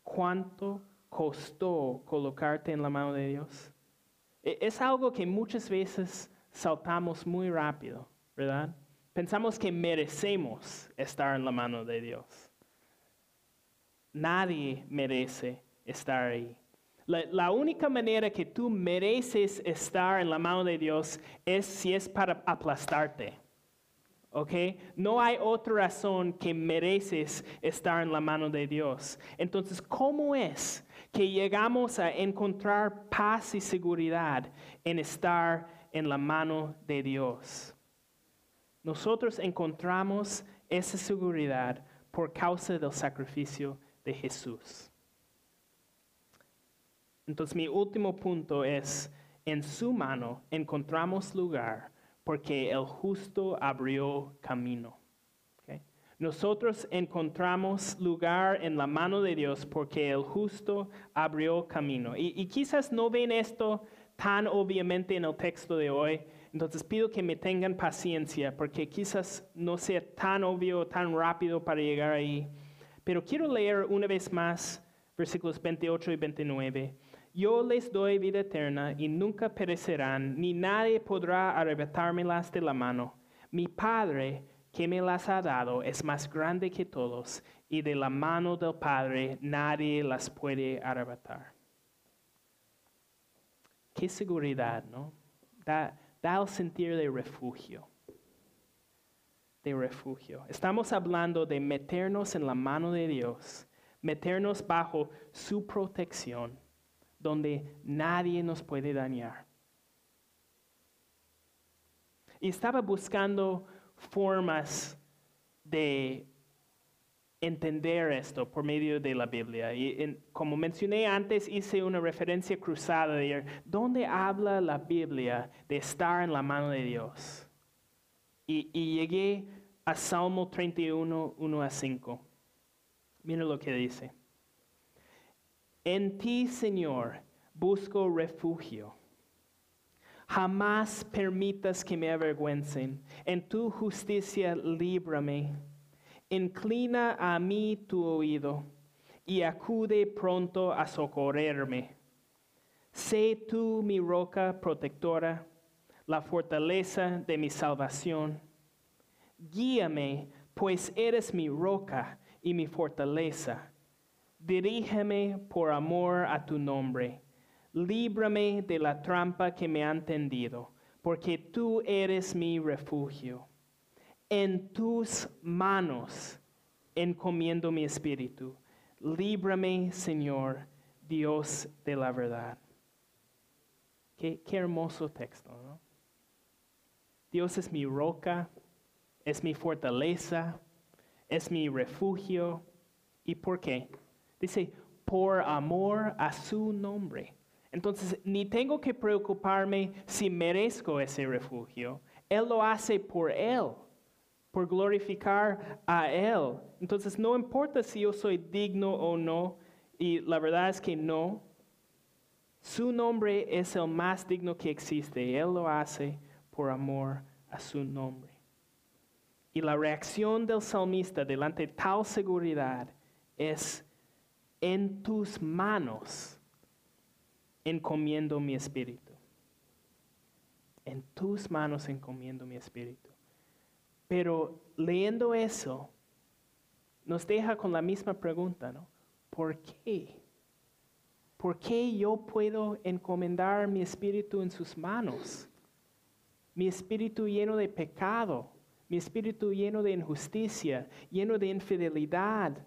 cuánto 0.03 0.81
costó 1.07 2.01
colocarte 2.05 2.73
en 2.73 2.81
la 2.81 2.89
mano 2.89 3.13
de 3.13 3.27
Dios? 3.27 3.73
E, 4.43 4.57
es 4.61 4.81
algo 4.81 5.11
que 5.11 5.25
muchas 5.25 5.69
veces 5.69 6.29
saltamos 6.51 7.25
muy 7.25 7.49
rápido, 7.49 8.05
¿verdad? 8.35 8.75
Pensamos 9.13 9.57
que 9.57 9.71
merecemos 9.71 10.89
estar 10.97 11.37
en 11.37 11.45
la 11.45 11.51
mano 11.51 11.85
de 11.85 12.01
Dios. 12.01 12.51
Nadie 14.11 14.83
merece 14.89 15.61
estar 15.85 16.31
ahí. 16.31 16.53
La, 17.05 17.23
la, 17.31 17.51
única 17.51 17.87
manera 17.87 18.29
que 18.29 18.45
tú 18.45 18.69
mereces 18.69 19.61
estar 19.65 20.19
en 20.19 20.29
la 20.29 20.37
mano 20.37 20.65
de 20.65 20.77
Dios 20.77 21.19
es 21.45 21.65
si 21.65 21.93
es 21.93 22.09
para 22.09 22.43
aplastarte. 22.45 23.38
¿Ok? 24.31 24.51
No 24.95 25.19
hay 25.19 25.37
otra 25.41 25.73
razón 25.73 26.33
que 26.33 26.53
mereces 26.53 27.43
estar 27.61 28.03
en 28.03 28.11
la 28.11 28.21
mano 28.21 28.49
de 28.49 28.67
Dios. 28.67 29.19
Entonces, 29.37 29.81
¿cómo 29.81 30.35
es 30.35 30.85
que 31.11 31.29
llegamos 31.29 31.97
a 31.97 32.11
encontrar 32.11 33.09
paz 33.09 33.55
y 33.55 33.61
seguridad 33.61 34.51
en 34.83 34.99
estar 34.99 35.67
en 35.91 36.07
la 36.07 36.17
mano 36.17 36.75
de 36.85 37.01
Dios? 37.01 37.75
Nosotros 38.83 39.39
encontramos 39.39 40.43
esa 40.69 40.97
seguridad 40.97 41.83
por 42.11 42.31
causa 42.31 42.77
del 42.77 42.93
sacrificio 42.93 43.79
de 44.05 44.13
Jesús. 44.13 44.91
Entonces, 47.25 47.55
mi 47.55 47.67
último 47.67 48.15
punto 48.15 48.63
es, 48.63 49.11
en 49.45 49.63
su 49.63 49.91
mano 49.91 50.43
encontramos 50.51 51.33
lugar 51.33 51.91
porque 52.29 52.69
el 52.69 52.85
justo 52.85 53.57
abrió 53.59 54.37
camino. 54.39 54.99
Nosotros 56.19 56.87
encontramos 56.91 57.99
lugar 57.99 58.63
en 58.63 58.77
la 58.77 58.85
mano 58.85 59.23
de 59.23 59.35
Dios 59.35 59.65
porque 59.65 60.11
el 60.11 60.21
justo 60.21 60.91
abrió 61.15 61.67
camino. 61.67 62.15
Y, 62.15 62.33
y, 62.35 62.45
quizás 62.45 62.91
no 62.91 63.09
ven 63.09 63.31
esto 63.31 63.83
tan 64.15 64.45
obviamente 64.45 65.15
en 65.15 65.25
el 65.25 65.35
texto 65.37 65.75
de 65.75 65.89
hoy, 65.89 66.21
entonces 66.53 66.83
pido 66.83 67.09
que 67.09 67.23
me 67.23 67.35
tengan 67.35 67.75
paciencia 67.75 68.55
porque 68.55 68.87
quizás 68.87 69.49
no 69.55 69.79
sea 69.79 69.99
tan 70.13 70.43
obvio, 70.43 70.85
tan 70.85 71.17
rápido 71.17 71.63
para 71.63 71.81
llegar 71.81 72.11
ahí. 72.11 72.47
Pero 73.03 73.23
quiero 73.23 73.51
leer 73.51 73.85
una 73.85 74.05
vez 74.05 74.31
más 74.31 74.87
versículos 75.17 75.59
28 75.59 76.11
y 76.11 76.15
29. 76.15 76.95
Yo 77.33 77.63
les 77.63 77.91
doy 77.91 78.17
vida 78.17 78.39
eterna 78.39 78.93
y 78.97 79.07
nunca 79.07 79.53
perecerán, 79.53 80.39
ni 80.39 80.53
nadie 80.53 80.99
podrá 80.99 81.57
arrebatármelas 81.57 82.51
de 82.51 82.61
la 82.61 82.73
mano. 82.73 83.13
Mi 83.51 83.67
Padre 83.67 84.43
que 84.71 84.87
me 84.87 85.01
las 85.01 85.29
ha 85.29 85.41
dado 85.41 85.83
es 85.83 86.03
más 86.03 86.31
grande 86.31 86.71
que 86.71 86.85
todos, 86.85 87.43
y 87.69 87.81
de 87.81 87.95
la 87.95 88.09
mano 88.09 88.57
del 88.57 88.75
Padre 88.75 89.37
nadie 89.41 90.03
las 90.03 90.29
puede 90.29 90.81
arrebatar. 90.83 91.53
Qué 93.93 94.09
seguridad, 94.09 94.83
¿no? 94.85 95.13
Da, 95.65 95.95
da 96.21 96.41
el 96.41 96.47
sentir 96.47 96.95
de 96.95 97.09
refugio. 97.09 97.87
De 99.63 99.75
refugio. 99.75 100.45
Estamos 100.47 100.91
hablando 100.93 101.45
de 101.45 101.59
meternos 101.59 102.33
en 102.33 102.47
la 102.47 102.55
mano 102.55 102.91
de 102.91 103.07
Dios, 103.07 103.67
meternos 104.01 104.65
bajo 104.65 105.09
su 105.31 105.67
protección 105.67 106.57
donde 107.19 107.65
nadie 107.83 108.41
nos 108.41 108.63
puede 108.63 108.93
dañar. 108.93 109.45
Y 112.39 112.49
estaba 112.49 112.81
buscando 112.81 113.65
formas 113.97 114.97
de 115.63 116.25
entender 117.41 118.11
esto 118.11 118.49
por 118.49 118.63
medio 118.63 118.99
de 118.99 119.15
la 119.15 119.25
Biblia. 119.25 119.73
Y 119.73 120.19
como 120.31 120.57
mencioné 120.57 121.07
antes, 121.07 121.47
hice 121.47 121.83
una 121.83 121.99
referencia 121.99 122.57
cruzada 122.59 123.15
de 123.15 123.45
dónde 123.65 124.05
habla 124.05 124.61
la 124.61 124.77
Biblia 124.77 125.49
de 125.67 125.77
estar 125.77 126.23
en 126.23 126.33
la 126.33 126.41
mano 126.41 126.69
de 126.69 126.83
Dios. 126.83 127.47
Y, 128.47 128.95
llegué 128.95 129.47
a 129.85 129.93
Salmo 129.93 130.49
31, 130.49 131.35
1 131.37 131.61
a 131.61 131.69
5. 131.69 132.21
Mira 133.23 133.43
lo 133.43 133.59
que 133.59 133.71
dice. 133.73 134.11
En 135.83 136.17
ti, 136.17 136.47
Señor, 136.47 137.21
busco 137.53 138.09
refugio. 138.09 138.93
Jamás 140.27 141.03
permitas 141.05 141.83
que 141.83 141.97
me 141.97 142.11
avergüencen. 142.11 143.01
En 143.25 143.47
tu 143.47 143.71
justicia 143.71 144.55
líbrame. 144.55 145.55
Inclina 146.29 147.15
a 147.17 147.39
mí 147.39 147.77
tu 147.87 148.03
oído 148.05 148.63
y 149.25 149.41
acude 149.41 150.05
pronto 150.05 150.71
a 150.71 150.85
socorrerme. 150.85 151.95
Sé 152.91 153.45
tú 153.47 153.81
mi 153.83 153.99
roca 153.99 154.59
protectora, 154.59 155.47
la 156.05 156.21
fortaleza 156.21 157.23
de 157.25 157.37
mi 157.37 157.49
salvación. 157.49 158.39
Guíame, 159.37 160.29
pues 160.53 160.91
eres 160.95 161.33
mi 161.33 161.47
roca 161.49 162.19
y 162.41 162.53
mi 162.53 162.67
fortaleza. 162.67 163.68
Dirígeme 164.39 165.37
por 165.49 165.69
amor 165.69 166.25
a 166.25 166.45
tu 166.45 166.57
nombre. 166.57 167.21
Líbrame 167.73 168.61
de 168.61 168.79
la 168.79 169.01
trampa 169.01 169.53
que 169.53 169.67
me 169.67 169.83
han 169.83 170.05
tendido, 170.05 170.71
porque 171.01 171.37
tú 171.37 171.81
eres 171.85 172.33
mi 172.33 172.57
refugio. 172.57 173.47
En 174.29 174.69
tus 174.73 175.27
manos 175.41 176.39
encomiendo 176.95 177.71
mi 177.71 177.83
espíritu. 177.83 178.55
Líbrame, 178.99 179.91
Señor, 179.91 180.67
Dios 181.07 181.69
de 181.85 181.95
la 181.95 182.11
verdad. 182.11 182.57
Qué, 184.17 184.41
qué 184.41 184.57
hermoso 184.57 185.09
texto, 185.09 185.49
¿no? 185.63 185.79
Dios 187.31 187.57
es 187.57 187.71
mi 187.71 187.85
roca, 187.85 188.49
es 189.23 189.43
mi 189.43 189.53
fortaleza, 189.53 190.59
es 191.27 191.51
mi 191.51 191.69
refugio. 191.69 192.63
¿Y 193.23 193.35
por 193.35 193.59
qué? 193.59 193.89
Dice, 194.39 194.71
por 195.05 195.41
amor 195.41 196.15
a 196.17 196.31
su 196.31 196.71
nombre. 196.71 197.33
Entonces, 197.71 198.19
ni 198.23 198.45
tengo 198.45 198.79
que 198.79 198.93
preocuparme 198.93 199.91
si 200.05 200.29
merezco 200.29 200.99
ese 200.99 201.25
refugio. 201.25 202.01
Él 202.29 202.47
lo 202.47 202.63
hace 202.63 202.99
por 202.99 203.31
Él, 203.31 203.71
por 204.51 204.67
glorificar 204.67 205.81
a 205.85 206.11
Él. 206.11 206.57
Entonces, 206.79 207.17
no 207.19 207.35
importa 207.35 207.83
si 207.83 208.01
yo 208.01 208.13
soy 208.13 208.37
digno 208.37 208.93
o 208.93 209.17
no, 209.17 209.57
y 209.97 210.19
la 210.21 210.39
verdad 210.39 210.69
es 210.69 210.79
que 210.79 210.95
no. 210.95 211.41
Su 212.61 212.91
nombre 212.91 213.45
es 213.57 213.75
el 213.75 213.87
más 213.87 214.27
digno 214.27 214.57
que 214.57 214.69
existe. 214.69 215.37
Él 215.37 215.53
lo 215.53 215.67
hace 215.67 216.17
por 216.51 216.69
amor 216.69 217.21
a 217.49 217.59
su 217.59 217.83
nombre. 217.83 218.31
Y 219.53 219.61
la 219.61 219.75
reacción 219.75 220.45
del 220.45 220.61
salmista 220.61 221.25
delante 221.25 221.67
de 221.67 221.73
tal 221.73 222.05
seguridad 222.05 222.87
es, 223.35 223.85
en 224.61 225.01
tus 225.03 225.41
manos 225.41 226.39
encomiendo 227.63 228.39
mi 228.39 228.55
espíritu. 228.55 229.13
En 230.85 231.03
tus 231.13 231.49
manos 231.51 231.87
encomiendo 231.87 232.45
mi 232.45 232.55
espíritu. 232.55 233.09
Pero 234.07 234.59
leyendo 234.75 235.33
eso, 235.33 235.89
nos 237.05 237.25
deja 237.27 237.55
con 237.55 237.71
la 237.71 237.81
misma 237.81 238.13
pregunta, 238.13 238.71
¿no? 238.71 238.87
¿Por 239.29 239.57
qué? 239.59 240.15
¿Por 241.37 241.57
qué 241.57 241.95
yo 241.95 242.17
puedo 242.17 242.79
encomendar 242.83 243.67
mi 243.67 243.81
espíritu 243.81 244.41
en 244.41 244.51
sus 244.51 244.77
manos? 244.77 245.47
Mi 246.53 246.67
espíritu 246.67 247.27
lleno 247.27 247.55
de 247.55 247.69
pecado, 247.69 248.51
mi 248.89 248.97
espíritu 248.97 249.53
lleno 249.53 249.81
de 249.83 249.91
injusticia, 249.91 250.89
lleno 251.09 251.37
de 251.37 251.47
infidelidad. 251.47 252.57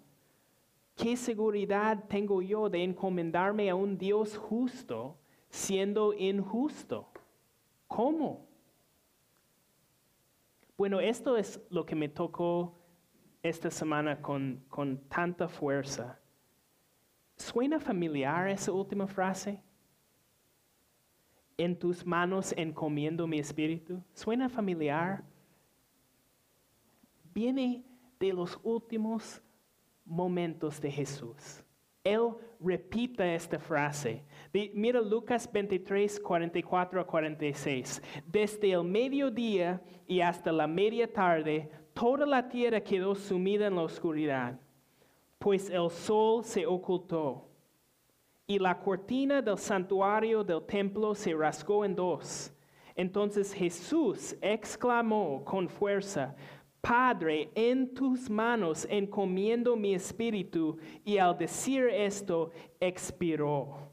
¿Qué 0.95 1.17
seguridad 1.17 2.05
tengo 2.07 2.41
yo 2.41 2.69
de 2.69 2.83
encomendarme 2.83 3.69
a 3.69 3.75
un 3.75 3.97
Dios 3.97 4.37
justo 4.37 5.17
siendo 5.49 6.13
injusto? 6.13 7.07
¿Cómo? 7.87 8.47
Bueno, 10.77 10.99
esto 10.99 11.37
es 11.37 11.59
lo 11.69 11.85
que 11.85 11.95
me 11.95 12.09
tocó 12.09 12.75
esta 13.41 13.71
semana 13.71 14.21
con, 14.21 14.63
con 14.69 14.97
tanta 15.09 15.47
fuerza. 15.47 16.19
¿Suena 17.37 17.79
familiar 17.79 18.49
esa 18.49 18.71
última 18.71 19.07
frase? 19.07 19.61
En 21.57 21.77
tus 21.77 22.05
manos 22.05 22.53
encomiendo 22.55 23.27
mi 23.27 23.39
espíritu. 23.39 24.01
¿Suena 24.13 24.47
familiar? 24.47 25.23
Viene 27.33 27.83
de 28.19 28.33
los 28.33 28.59
últimos 28.63 29.41
momentos 30.05 30.79
de 30.79 30.91
Jesús. 30.91 31.63
Él 32.03 32.31
repita 32.59 33.25
esta 33.33 33.57
frase. 33.57 34.23
Mira 34.73 34.99
Lucas 34.99 35.49
23, 35.51 36.19
44 36.19 37.01
a 37.01 37.07
46. 37.07 38.01
Desde 38.25 38.71
el 38.71 38.83
mediodía 38.83 39.81
y 40.05 40.19
hasta 40.19 40.51
la 40.51 40.67
media 40.67 41.11
tarde, 41.11 41.69
toda 41.93 42.25
la 42.25 42.47
tierra 42.47 42.81
quedó 42.81 43.15
sumida 43.15 43.67
en 43.67 43.75
la 43.75 43.83
oscuridad, 43.83 44.59
pues 45.39 45.69
el 45.69 45.89
sol 45.89 46.43
se 46.43 46.65
ocultó 46.65 47.47
y 48.45 48.59
la 48.59 48.77
cortina 48.77 49.41
del 49.41 49.57
santuario 49.57 50.43
del 50.43 50.63
templo 50.65 51.15
se 51.15 51.33
rasgó 51.33 51.85
en 51.85 51.95
dos. 51.95 52.53
Entonces 52.95 53.53
Jesús 53.53 54.35
exclamó 54.41 55.43
con 55.43 55.67
fuerza, 55.67 56.35
Padre, 56.83 57.49
en 57.55 57.93
tus 57.93 58.29
manos 58.29 58.85
encomiendo 58.89 59.77
mi 59.77 59.93
espíritu, 59.95 60.77
y 61.05 61.17
al 61.17 61.37
decir 61.37 61.87
esto, 61.87 62.51
expiró. 62.77 63.89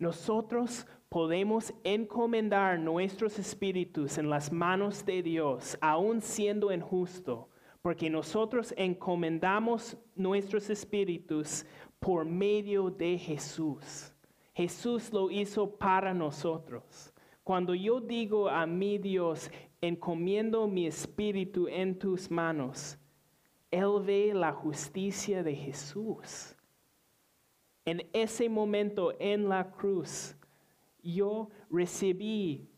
Nosotros 0.00 0.84
podemos 1.08 1.72
encomendar 1.84 2.76
nuestros 2.76 3.38
espíritus 3.38 4.18
en 4.18 4.28
las 4.28 4.50
manos 4.50 5.06
de 5.06 5.22
Dios, 5.22 5.78
aun 5.80 6.20
siendo 6.20 6.72
injusto, 6.72 7.48
porque 7.80 8.10
nosotros 8.10 8.74
encomendamos 8.76 9.96
nuestros 10.16 10.68
espíritus 10.70 11.64
por 12.00 12.24
medio 12.24 12.90
de 12.90 13.16
Jesús. 13.16 14.12
Jesús 14.54 15.12
lo 15.12 15.30
hizo 15.30 15.70
para 15.70 16.12
nosotros. 16.12 17.12
Cuando 17.44 17.76
yo 17.76 18.00
digo 18.00 18.48
a 18.48 18.66
mi 18.66 18.98
Dios, 18.98 19.52
encomiendo 19.80 20.66
mi 20.66 20.86
espíritu 20.86 21.68
en 21.68 21.98
tus 21.98 22.30
manos, 22.30 22.98
Él 23.70 24.00
ve 24.04 24.32
la 24.34 24.52
justicia 24.52 25.42
de 25.42 25.54
Jesús. 25.54 26.54
En 27.84 28.08
ese 28.12 28.48
momento 28.48 29.14
en 29.20 29.48
la 29.48 29.70
cruz, 29.70 30.36
yo 31.02 31.50
recibí 31.70 32.68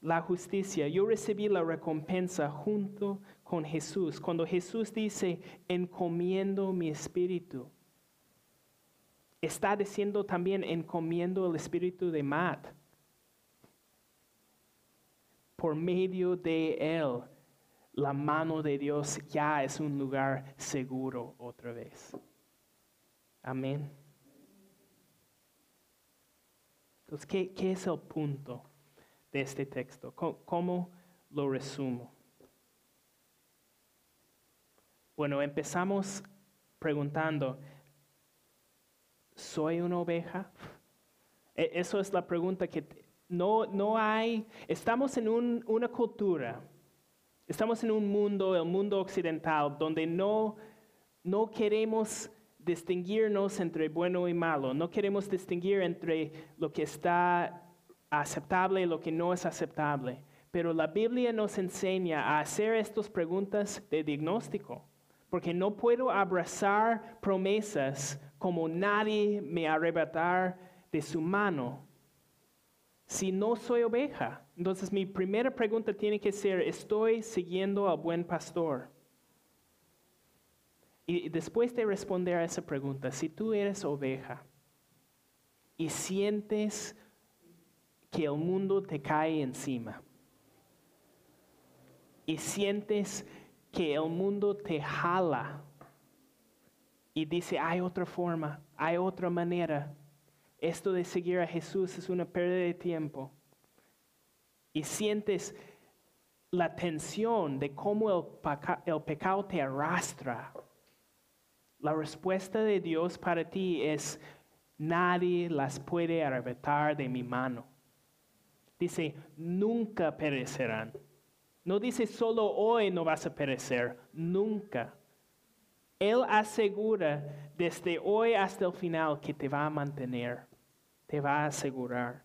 la 0.00 0.20
justicia, 0.20 0.86
yo 0.88 1.06
recibí 1.06 1.48
la 1.48 1.62
recompensa 1.62 2.50
junto 2.50 3.20
con 3.42 3.64
Jesús. 3.64 4.20
Cuando 4.20 4.46
Jesús 4.46 4.92
dice, 4.92 5.40
encomiendo 5.66 6.72
mi 6.72 6.90
espíritu, 6.90 7.70
está 9.40 9.76
diciendo 9.76 10.24
también, 10.24 10.62
encomiendo 10.62 11.48
el 11.48 11.56
espíritu 11.56 12.10
de 12.10 12.22
Matt 12.22 12.66
por 15.64 15.74
medio 15.74 16.36
de 16.36 16.74
Él, 16.74 17.22
la 17.94 18.12
mano 18.12 18.60
de 18.60 18.76
Dios 18.76 19.18
ya 19.28 19.64
es 19.64 19.80
un 19.80 19.98
lugar 19.98 20.52
seguro 20.58 21.34
otra 21.38 21.72
vez. 21.72 22.14
Amén. 23.42 23.90
Entonces, 27.00 27.24
¿qué, 27.26 27.72
es 27.72 27.86
el 27.86 27.98
punto 27.98 28.62
de 29.32 29.40
este 29.40 29.64
texto? 29.64 30.14
¿Cómo, 30.14 30.90
lo 31.30 31.48
resumo? 31.48 32.12
Bueno, 35.16 35.40
empezamos 35.40 36.22
preguntando, 36.78 37.58
¿soy 39.34 39.80
una 39.80 39.98
oveja? 39.98 40.52
E, 41.54 41.70
eso 41.72 42.00
es 42.00 42.12
la 42.12 42.26
pregunta 42.26 42.68
que 42.68 43.03
no, 43.36 43.66
no 43.66 43.98
hay, 43.98 44.46
estamos 44.68 45.16
en 45.16 45.28
una 45.28 45.88
cultura, 45.88 46.60
estamos 47.46 47.82
en 47.84 47.90
un 47.90 48.08
mundo, 48.08 48.56
el 48.56 48.64
mundo 48.64 49.00
occidental, 49.00 49.76
donde 49.78 50.06
no, 50.06 50.56
no 51.22 51.50
queremos 51.50 52.30
distinguirnos 52.58 53.60
entre 53.60 53.88
bueno 53.88 54.26
y 54.28 54.34
malo, 54.34 54.72
no 54.72 54.90
queremos 54.90 55.28
distinguir 55.28 55.82
entre 55.82 56.32
lo 56.56 56.72
que 56.72 56.82
está 56.82 57.62
aceptable 58.10 58.82
y 58.82 58.86
lo 58.86 59.00
que 59.00 59.12
no 59.12 59.32
es 59.32 59.44
aceptable. 59.44 60.22
Pero 60.50 60.72
la 60.72 60.86
Biblia 60.86 61.32
nos 61.32 61.58
enseña 61.58 62.22
a 62.22 62.40
hacer 62.40 62.74
estas 62.74 63.10
preguntas 63.10 63.82
de 63.90 64.04
diagnóstico, 64.04 64.84
porque 65.28 65.52
no 65.52 65.76
puedo 65.76 66.10
abrazar 66.10 67.18
promesas 67.20 68.20
como 68.38 68.68
nadie 68.68 69.42
me 69.42 69.66
arrebatar 69.66 70.56
de 70.92 71.02
su 71.02 71.20
mano 71.20 71.84
si 73.14 73.30
no 73.30 73.54
soy 73.54 73.84
oveja? 73.84 74.44
Entonces 74.56 74.92
mi 74.92 75.06
primera 75.06 75.54
pregunta 75.54 75.94
tiene 75.94 76.20
que 76.20 76.32
ser, 76.32 76.60
¿estoy 76.60 77.22
siguiendo 77.22 77.88
al 77.88 77.96
buen 77.96 78.24
pastor? 78.24 78.90
Y 81.06 81.28
después 81.28 81.74
de 81.76 81.84
responder 81.84 82.34
a 82.34 82.44
esa 82.44 82.62
pregunta, 82.66 83.12
si 83.12 83.28
tú 83.28 83.54
eres 83.54 83.84
oveja 83.84 84.44
y 85.76 85.88
sientes 85.88 86.96
que 88.10 88.24
el 88.24 88.32
mundo 88.32 88.82
te 88.82 89.00
cae 89.00 89.42
encima 89.42 90.02
y 92.26 92.36
sientes 92.36 93.24
que 93.70 93.94
el 93.94 94.08
mundo 94.08 94.56
te 94.56 94.80
jala 94.80 95.62
y 97.12 97.24
dice, 97.26 97.60
hay 97.60 97.80
otra 97.80 98.06
forma, 98.06 98.60
hay 98.76 98.96
otra 98.96 99.30
manera, 99.30 99.94
esto 100.68 100.92
de 100.92 101.04
seguir 101.04 101.40
a 101.40 101.46
Jesús 101.46 101.96
es 101.98 102.08
una 102.08 102.24
pérdida 102.24 102.64
de 102.64 102.74
tiempo 102.74 103.30
y 104.72 104.82
sientes 104.82 105.54
la 106.50 106.74
tensión 106.74 107.58
de 107.58 107.74
cómo 107.74 108.10
el, 108.10 108.24
el 108.86 109.02
pecado 109.02 109.44
te 109.44 109.60
arrastra, 109.60 110.52
la 111.78 111.92
respuesta 111.92 112.62
de 112.62 112.80
Dios 112.80 113.18
para 113.18 113.48
ti 113.48 113.82
es, 113.82 114.20
nadie 114.78 115.50
las 115.50 115.78
puede 115.78 116.24
arrebatar 116.24 116.96
de 116.96 117.08
mi 117.08 117.22
mano. 117.22 117.66
Dice, 118.78 119.14
nunca 119.36 120.16
perecerán. 120.16 120.92
No 121.64 121.78
dice 121.78 122.06
solo 122.06 122.46
hoy 122.46 122.90
no 122.90 123.04
vas 123.04 123.26
a 123.26 123.34
perecer, 123.34 123.98
nunca. 124.12 124.94
Él 125.98 126.22
asegura 126.28 127.50
desde 127.56 127.98
hoy 127.98 128.34
hasta 128.34 128.66
el 128.66 128.72
final 128.72 129.20
que 129.20 129.32
te 129.32 129.48
va 129.48 129.64
a 129.64 129.70
mantener, 129.70 130.46
te 131.06 131.20
va 131.20 131.44
a 131.44 131.46
asegurar. 131.46 132.24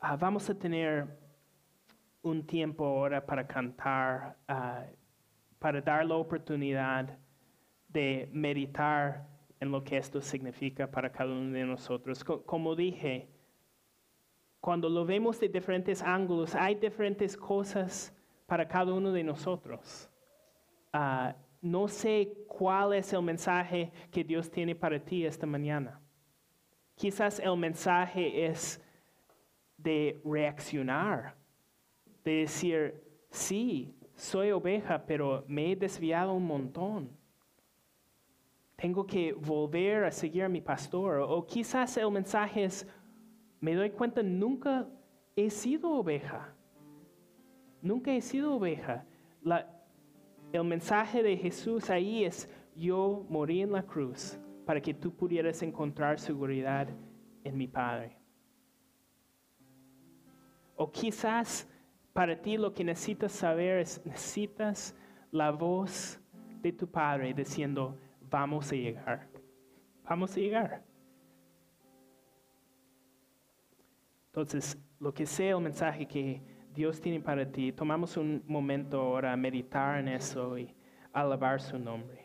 Ah, 0.00 0.16
vamos 0.16 0.48
a 0.50 0.54
tener 0.58 1.06
un 2.22 2.44
tiempo 2.46 2.84
ahora 2.84 3.24
para 3.24 3.46
cantar, 3.46 4.36
ah, 4.48 4.84
para 5.58 5.80
dar 5.80 6.04
la 6.06 6.14
oportunidad 6.16 7.18
de 7.88 8.28
meditar 8.32 9.28
en 9.60 9.70
lo 9.70 9.84
que 9.84 9.96
esto 9.96 10.20
significa 10.20 10.90
para 10.90 11.10
cada 11.12 11.32
uno 11.32 11.52
de 11.52 11.64
nosotros. 11.64 12.24
Co- 12.24 12.44
como 12.44 12.74
dije, 12.74 13.28
cuando 14.60 14.88
lo 14.88 15.04
vemos 15.04 15.38
de 15.40 15.48
diferentes 15.48 16.02
ángulos, 16.02 16.54
hay 16.54 16.74
diferentes 16.76 17.36
cosas 17.36 18.12
para 18.46 18.66
cada 18.66 18.92
uno 18.92 19.12
de 19.12 19.22
nosotros. 19.24 20.08
Ah, 20.92 21.34
no 21.62 21.86
sé 21.86 22.34
cuál 22.48 22.92
es 22.92 23.12
el 23.12 23.22
mensaje 23.22 23.92
que 24.10 24.24
Dios 24.24 24.50
tiene 24.50 24.74
para 24.74 24.98
ti 24.98 25.24
esta 25.24 25.46
mañana. 25.46 26.00
Quizás 26.96 27.38
el 27.38 27.56
mensaje 27.56 28.46
es 28.46 28.82
de 29.78 30.20
reaccionar, 30.24 31.36
de 32.24 32.32
decir, 32.32 33.02
sí, 33.30 33.94
soy 34.16 34.50
oveja, 34.50 35.04
pero 35.06 35.44
me 35.46 35.70
he 35.70 35.76
desviado 35.76 36.34
un 36.34 36.46
montón. 36.46 37.10
Tengo 38.76 39.06
que 39.06 39.32
volver 39.32 40.04
a 40.04 40.10
seguir 40.10 40.42
a 40.42 40.48
mi 40.48 40.60
pastor. 40.60 41.20
O 41.20 41.46
quizás 41.46 41.96
el 41.96 42.10
mensaje 42.10 42.64
es, 42.64 42.86
me 43.60 43.74
doy 43.74 43.90
cuenta, 43.90 44.20
nunca 44.22 44.88
he 45.36 45.48
sido 45.48 45.92
oveja. 45.92 46.54
Nunca 47.80 48.12
he 48.12 48.20
sido 48.20 48.56
oveja. 48.56 49.06
El 50.52 50.64
mensaje 50.64 51.22
de 51.22 51.36
Jesús 51.36 51.88
ahí 51.90 52.24
es, 52.24 52.48
yo 52.76 53.24
morí 53.28 53.62
en 53.62 53.72
la 53.72 53.82
cruz 53.82 54.38
para 54.66 54.80
que 54.80 54.94
tú 54.94 55.14
pudieras 55.14 55.62
encontrar 55.62 56.20
seguridad 56.20 56.88
en 57.44 57.56
mi 57.56 57.66
Padre. 57.66 58.16
O 60.76 60.90
quizás 60.90 61.68
para 62.12 62.40
ti 62.40 62.56
lo 62.56 62.72
que 62.74 62.84
necesitas 62.84 63.32
saber 63.32 63.78
es, 63.78 64.04
necesitas 64.04 64.94
la 65.30 65.50
voz 65.50 66.20
de 66.60 66.72
tu 66.72 66.86
Padre 66.86 67.32
diciendo, 67.32 67.98
vamos 68.20 68.70
a 68.72 68.76
llegar, 68.76 69.28
vamos 70.04 70.36
a 70.36 70.40
llegar. 70.40 70.84
Entonces, 74.26 74.78
lo 74.98 75.12
que 75.12 75.26
sea 75.26 75.56
el 75.56 75.62
mensaje 75.62 76.06
que 76.06 76.42
Dios 76.74 77.00
tiene 77.00 77.20
para 77.20 77.50
ti, 77.50 77.72
tomamos 77.72 78.16
un 78.16 78.42
momento 78.46 79.00
ahora 79.00 79.32
a 79.32 79.36
meditar 79.36 79.98
en 79.98 80.08
eso 80.08 80.56
y 80.56 80.74
alabar 81.12 81.60
su 81.60 81.78
nombre. 81.78 82.21